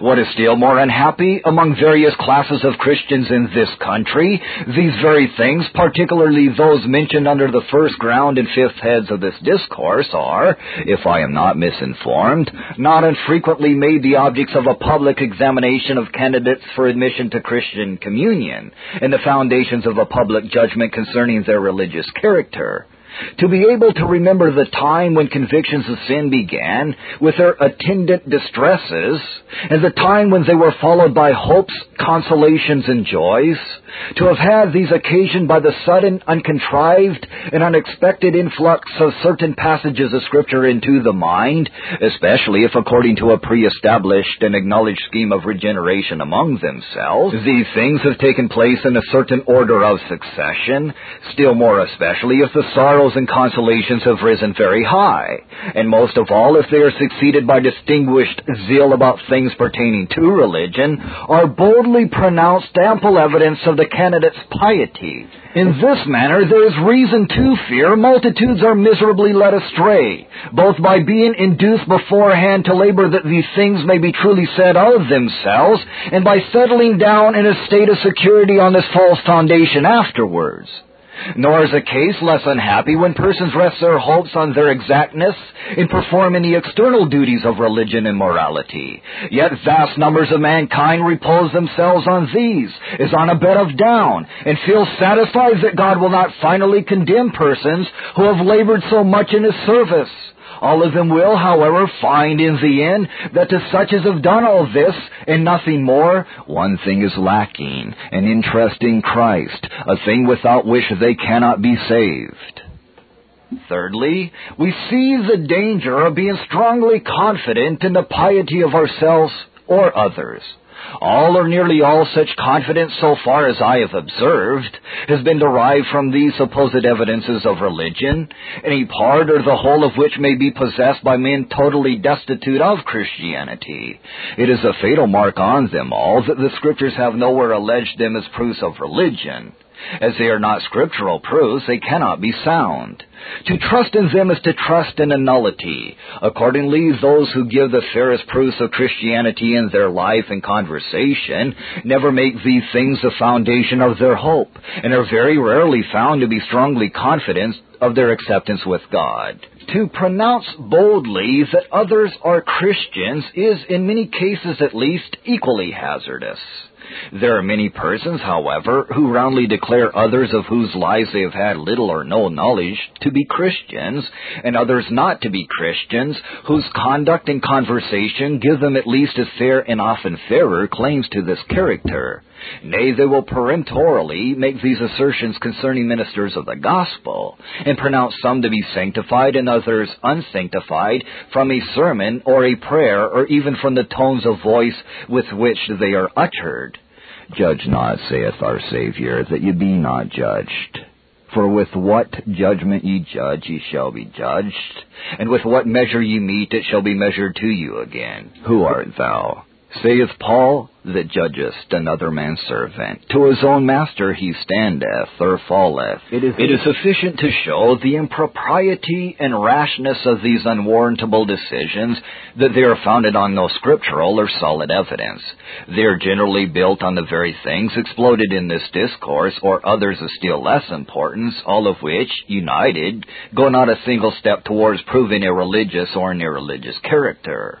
What 0.00 0.18
is 0.18 0.26
still 0.34 0.56
more 0.56 0.78
unhappy 0.78 1.40
among 1.44 1.76
various 1.76 2.14
classes 2.20 2.60
of 2.64 2.78
Christians 2.78 3.28
in 3.30 3.48
this 3.54 3.68
country, 3.80 4.40
these 4.66 4.92
very 5.00 5.32
things, 5.36 5.64
particularly 5.74 6.48
those 6.48 6.84
mentioned 6.86 7.26
under 7.26 7.50
the 7.50 7.62
first 7.70 7.98
ground 7.98 8.38
and 8.38 8.48
fifth 8.54 8.76
heads 8.82 9.10
of 9.10 9.20
this 9.20 9.34
discourse, 9.42 10.08
are, 10.12 10.56
if 10.86 11.06
I 11.06 11.20
am 11.20 11.32
not 11.32 11.56
misinformed, 11.56 12.50
not 12.78 13.04
unfrequently 13.04 13.74
made 13.74 14.02
the 14.02 14.16
objects 14.16 14.54
of 14.54 14.66
a 14.66 14.74
public 14.74 15.20
examination 15.20 15.96
of 15.96 16.12
candidates 16.12 16.62
for 16.74 16.86
admission 16.86 17.30
to 17.30 17.40
Christian 17.40 17.96
communion, 17.96 18.72
and 19.00 19.12
the 19.12 19.18
foundations 19.24 19.86
of 19.86 19.96
a 19.98 20.06
public 20.06 20.50
judgment 20.50 20.92
concerning 20.92 21.42
their 21.46 21.60
religious 21.60 22.06
character 22.20 22.86
to 23.38 23.48
be 23.48 23.66
able 23.72 23.92
to 23.92 24.06
remember 24.06 24.52
the 24.52 24.70
time 24.70 25.14
when 25.14 25.28
convictions 25.28 25.84
of 25.88 25.98
sin 26.08 26.30
began 26.30 26.94
with 27.20 27.36
their 27.36 27.52
attendant 27.52 28.28
distresses, 28.28 29.20
and 29.70 29.84
the 29.84 29.90
time 29.90 30.30
when 30.30 30.44
they 30.46 30.54
were 30.54 30.74
followed 30.80 31.14
by 31.14 31.32
hopes, 31.32 31.74
consolations, 31.98 32.84
and 32.88 33.06
joys, 33.06 33.58
to 34.16 34.24
have 34.24 34.38
had 34.38 34.72
these 34.72 34.90
occasioned 34.92 35.48
by 35.48 35.60
the 35.60 35.72
sudden, 35.84 36.22
uncontrived, 36.26 37.26
and 37.52 37.62
unexpected 37.62 38.34
influx 38.34 38.90
of 39.00 39.12
certain 39.22 39.54
passages 39.54 40.12
of 40.12 40.22
Scripture 40.24 40.66
into 40.66 41.02
the 41.02 41.12
mind, 41.12 41.70
especially 42.02 42.64
if 42.64 42.74
according 42.74 43.16
to 43.16 43.30
a 43.30 43.38
pre-established 43.38 44.42
and 44.42 44.54
acknowledged 44.54 45.00
scheme 45.08 45.32
of 45.32 45.44
regeneration 45.44 46.20
among 46.20 46.58
themselves, 46.58 47.34
these 47.44 47.66
things 47.74 48.00
have 48.02 48.18
taken 48.18 48.48
place 48.48 48.78
in 48.84 48.96
a 48.96 49.08
certain 49.10 49.42
order 49.46 49.84
of 49.84 49.98
succession, 50.08 50.92
still 51.32 51.54
more 51.54 51.80
especially 51.80 52.36
if 52.36 52.52
the 52.52 52.64
sorrow 52.74 53.05
and 53.14 53.28
consolations 53.28 54.02
have 54.04 54.22
risen 54.22 54.54
very 54.56 54.82
high, 54.82 55.36
and 55.74 55.88
most 55.88 56.16
of 56.16 56.30
all 56.30 56.56
if 56.56 56.66
they 56.70 56.78
are 56.78 56.98
succeeded 56.98 57.46
by 57.46 57.60
distinguished 57.60 58.40
zeal 58.66 58.92
about 58.92 59.20
things 59.28 59.52
pertaining 59.58 60.08
to 60.08 60.22
religion, 60.22 60.98
are 61.00 61.46
boldly 61.46 62.06
pronounced 62.06 62.76
ample 62.76 63.18
evidence 63.18 63.58
of 63.66 63.76
the 63.76 63.86
candidate's 63.86 64.38
piety. 64.50 65.26
In 65.54 65.80
this 65.80 66.06
manner 66.06 66.44
there 66.46 66.66
is 66.66 66.74
reason 66.84 67.28
to 67.28 67.56
fear 67.68 67.96
multitudes 67.96 68.62
are 68.62 68.74
miserably 68.74 69.32
led 69.32 69.54
astray, 69.54 70.26
both 70.52 70.80
by 70.82 71.02
being 71.02 71.34
induced 71.38 71.88
beforehand 71.88 72.64
to 72.64 72.74
labor 72.74 73.08
that 73.10 73.24
these 73.24 73.46
things 73.54 73.80
may 73.84 73.98
be 73.98 74.12
truly 74.12 74.46
said 74.56 74.76
of 74.76 75.08
themselves, 75.08 75.80
and 76.12 76.24
by 76.24 76.40
settling 76.52 76.98
down 76.98 77.34
in 77.34 77.46
a 77.46 77.66
state 77.66 77.88
of 77.88 77.96
security 77.98 78.58
on 78.58 78.72
this 78.72 78.84
false 78.92 79.20
foundation 79.24 79.86
afterwards. 79.86 80.68
Nor 81.36 81.64
is 81.64 81.72
a 81.72 81.80
case 81.80 82.16
less 82.22 82.42
unhappy 82.44 82.96
when 82.96 83.14
persons 83.14 83.54
rest 83.54 83.76
their 83.80 83.98
hopes 83.98 84.30
on 84.34 84.54
their 84.54 84.70
exactness 84.70 85.34
in 85.76 85.88
performing 85.88 86.42
the 86.42 86.56
external 86.56 87.06
duties 87.06 87.40
of 87.44 87.58
religion 87.58 88.06
and 88.06 88.16
morality. 88.16 89.02
Yet 89.30 89.52
vast 89.64 89.98
numbers 89.98 90.28
of 90.32 90.40
mankind 90.40 91.04
repose 91.06 91.52
themselves 91.52 92.06
on 92.06 92.28
these, 92.34 92.70
as 92.98 93.12
on 93.14 93.30
a 93.30 93.38
bed 93.38 93.56
of 93.56 93.76
down, 93.76 94.26
and 94.44 94.58
feel 94.66 94.86
satisfied 94.98 95.62
that 95.62 95.76
God 95.76 96.00
will 96.00 96.10
not 96.10 96.30
finally 96.40 96.82
condemn 96.82 97.30
persons 97.32 97.86
who 98.16 98.24
have 98.24 98.46
labored 98.46 98.82
so 98.90 99.04
much 99.04 99.32
in 99.32 99.44
His 99.44 99.54
service. 99.66 100.10
All 100.60 100.82
of 100.82 100.94
them 100.94 101.08
will, 101.08 101.36
however, 101.36 101.90
find 102.00 102.40
in 102.40 102.56
the 102.56 102.82
end 102.82 103.08
that 103.34 103.50
to 103.50 103.68
such 103.70 103.92
as 103.92 104.02
have 104.04 104.22
done 104.22 104.44
all 104.44 104.66
this 104.72 104.94
and 105.26 105.44
nothing 105.44 105.82
more, 105.82 106.26
one 106.46 106.78
thing 106.84 107.02
is 107.02 107.16
lacking, 107.16 107.94
an 108.12 108.26
interest 108.26 108.82
in 108.82 109.02
Christ, 109.02 109.66
a 109.86 109.96
thing 110.04 110.26
without 110.26 110.66
which 110.66 110.84
they 111.00 111.14
cannot 111.14 111.60
be 111.60 111.76
saved. 111.88 112.62
Thirdly, 113.68 114.32
we 114.58 114.72
see 114.90 115.16
the 115.16 115.46
danger 115.46 116.06
of 116.06 116.14
being 116.14 116.36
strongly 116.46 117.00
confident 117.00 117.84
in 117.84 117.92
the 117.92 118.02
piety 118.02 118.62
of 118.62 118.74
ourselves 118.74 119.32
or 119.66 119.96
others. 119.96 120.42
All 121.00 121.36
or 121.36 121.48
nearly 121.48 121.82
all 121.82 122.06
such 122.14 122.36
confidence, 122.36 122.92
so 123.00 123.16
far 123.24 123.48
as 123.48 123.56
I 123.60 123.78
have 123.78 123.94
observed, 123.94 124.78
has 125.08 125.22
been 125.22 125.38
derived 125.38 125.86
from 125.92 126.10
these 126.10 126.34
supposed 126.36 126.84
evidences 126.84 127.44
of 127.44 127.60
religion, 127.60 128.28
any 128.64 128.84
part 128.84 129.30
or 129.30 129.42
the 129.42 129.56
whole 129.56 129.84
of 129.84 129.96
which 129.96 130.18
may 130.18 130.34
be 130.34 130.50
possessed 130.50 131.02
by 131.04 131.16
men 131.16 131.48
totally 131.54 131.96
destitute 131.96 132.60
of 132.60 132.84
Christianity. 132.84 134.00
It 134.38 134.50
is 134.50 134.64
a 134.64 134.74
fatal 134.80 135.06
mark 135.06 135.38
on 135.38 135.68
them 135.70 135.92
all 135.92 136.22
that 136.26 136.38
the 136.38 136.50
Scriptures 136.56 136.94
have 136.96 137.14
nowhere 137.14 137.52
alleged 137.52 137.98
them 137.98 138.16
as 138.16 138.24
proofs 138.34 138.62
of 138.62 138.80
religion. 138.80 139.52
As 140.00 140.12
they 140.18 140.26
are 140.26 140.38
not 140.38 140.62
scriptural 140.62 141.20
proofs, 141.20 141.66
they 141.66 141.78
cannot 141.78 142.20
be 142.20 142.32
sound. 142.44 143.02
To 143.46 143.58
trust 143.58 143.94
in 143.94 144.10
them 144.12 144.30
is 144.30 144.38
to 144.44 144.52
trust 144.52 144.98
in 144.98 145.12
a 145.12 145.18
nullity. 145.18 145.96
Accordingly, 146.22 146.92
those 147.00 147.30
who 147.32 147.48
give 147.48 147.70
the 147.70 147.82
fairest 147.92 148.26
proofs 148.28 148.56
of 148.60 148.70
Christianity 148.70 149.56
in 149.56 149.70
their 149.70 149.88
life 149.88 150.26
and 150.28 150.42
conversation 150.42 151.54
never 151.84 152.12
make 152.12 152.34
these 152.44 152.64
things 152.72 152.98
the 153.02 153.10
foundation 153.18 153.80
of 153.80 153.98
their 153.98 154.16
hope, 154.16 154.50
and 154.82 154.92
are 154.92 155.08
very 155.10 155.38
rarely 155.38 155.82
found 155.92 156.20
to 156.20 156.28
be 156.28 156.40
strongly 156.40 156.90
confident 156.90 157.56
of 157.80 157.94
their 157.94 158.12
acceptance 158.12 158.64
with 158.64 158.82
God. 158.90 159.44
To 159.72 159.88
pronounce 159.88 160.46
boldly 160.58 161.44
that 161.52 161.70
others 161.72 162.12
are 162.22 162.40
Christians 162.40 163.24
is, 163.34 163.58
in 163.68 163.86
many 163.86 164.06
cases 164.06 164.60
at 164.60 164.76
least, 164.76 165.16
equally 165.24 165.72
hazardous. 165.72 166.38
There 167.12 167.36
are 167.36 167.42
many 167.42 167.68
persons, 167.68 168.20
however, 168.20 168.86
who 168.94 169.12
roundly 169.12 169.46
declare 169.46 169.96
others 169.96 170.30
of 170.32 170.44
whose 170.46 170.74
lives 170.74 171.08
they 171.12 171.22
have 171.22 171.32
had 171.32 171.56
little 171.56 171.90
or 171.90 172.04
no 172.04 172.28
knowledge 172.28 172.78
to 173.02 173.10
be 173.10 173.24
Christians, 173.24 174.04
and 174.44 174.56
others 174.56 174.84
not 174.90 175.22
to 175.22 175.30
be 175.30 175.46
Christians, 175.58 176.16
whose 176.46 176.64
conduct 176.74 177.28
and 177.28 177.42
conversation 177.42 178.38
give 178.38 178.60
them 178.60 178.76
at 178.76 178.86
least 178.86 179.18
as 179.18 179.26
fair 179.38 179.60
and 179.60 179.80
often 179.80 180.18
fairer 180.28 180.68
claims 180.68 181.08
to 181.10 181.22
this 181.22 181.40
character. 181.48 182.22
Nay, 182.62 182.92
they 182.92 183.06
will 183.06 183.22
peremptorily 183.22 184.34
make 184.34 184.60
these 184.62 184.80
assertions 184.80 185.36
concerning 185.40 185.88
ministers 185.88 186.36
of 186.36 186.46
the 186.46 186.56
gospel, 186.56 187.38
and 187.64 187.78
pronounce 187.78 188.14
some 188.22 188.42
to 188.42 188.50
be 188.50 188.62
sanctified 188.74 189.36
and 189.36 189.48
others 189.48 189.88
unsanctified 190.02 191.04
from 191.32 191.50
a 191.50 191.60
sermon 191.74 192.22
or 192.24 192.44
a 192.44 192.56
prayer 192.56 193.06
or 193.06 193.26
even 193.26 193.56
from 193.56 193.74
the 193.74 193.84
tones 193.84 194.26
of 194.26 194.42
voice 194.42 194.76
with 195.08 195.26
which 195.32 195.58
they 195.80 195.92
are 195.92 196.10
uttered. 196.16 196.78
Judge 197.34 197.66
not, 197.66 197.98
saith 198.08 198.40
our 198.40 198.60
Saviour, 198.70 199.24
that 199.24 199.42
ye 199.42 199.52
be 199.52 199.72
not 199.72 200.08
judged. 200.10 200.78
For 201.34 201.48
with 201.48 201.74
what 201.74 202.10
judgment 202.28 202.84
ye 202.84 203.00
judge, 203.12 203.42
ye 203.46 203.60
shall 203.70 203.90
be 203.90 204.04
judged, 204.04 204.54
and 205.18 205.28
with 205.28 205.44
what 205.44 205.66
measure 205.66 206.00
ye 206.00 206.18
meet, 206.20 206.52
it 206.52 206.64
shall 206.70 206.82
be 206.82 206.94
measured 206.94 207.36
to 207.36 207.46
you 207.46 207.80
again. 207.80 208.30
Who 208.46 208.62
art 208.62 208.88
thou? 208.96 209.45
Saith 209.82 210.10
Paul, 210.20 210.70
that 210.84 211.08
judgest 211.08 211.72
another 211.72 212.10
man's 212.10 212.40
servant. 212.48 213.02
To 213.10 213.24
his 213.24 213.42
own 213.42 213.66
master 213.66 214.14
he 214.14 214.32
standeth 214.42 215.08
or 215.20 215.40
falleth. 215.48 216.00
It 216.12 216.22
is, 216.22 216.34
it 216.38 216.50
is 216.50 216.60
sufficient 216.62 217.18
to 217.18 217.30
show 217.44 217.76
the 217.82 217.96
impropriety 217.96 219.16
and 219.18 219.42
rashness 219.42 219.98
of 220.06 220.22
these 220.22 220.40
unwarrantable 220.44 221.24
decisions 221.24 221.98
that 222.38 222.54
they 222.54 222.62
are 222.62 222.78
founded 222.84 223.16
on 223.16 223.34
no 223.34 223.48
scriptural 223.48 224.20
or 224.20 224.28
solid 224.40 224.70
evidence. 224.70 225.22
They 225.68 225.82
are 225.82 225.98
generally 225.98 226.46
built 226.46 226.82
on 226.82 226.94
the 226.94 227.06
very 227.08 227.34
things 227.42 227.72
exploded 227.76 228.32
in 228.32 228.48
this 228.48 228.62
discourse 228.72 229.34
or 229.42 229.66
others 229.66 229.98
of 230.00 230.08
still 230.18 230.42
less 230.42 230.64
importance, 230.70 231.34
all 231.44 231.66
of 231.66 231.82
which, 231.82 232.10
united, 232.28 233.04
go 233.34 233.48
not 233.48 233.68
a 233.68 233.80
single 233.84 234.14
step 234.20 234.44
towards 234.44 234.80
proving 234.86 235.24
a 235.24 235.34
religious 235.34 235.90
or 235.96 236.12
an 236.12 236.22
irreligious 236.22 236.76
character. 236.84 237.60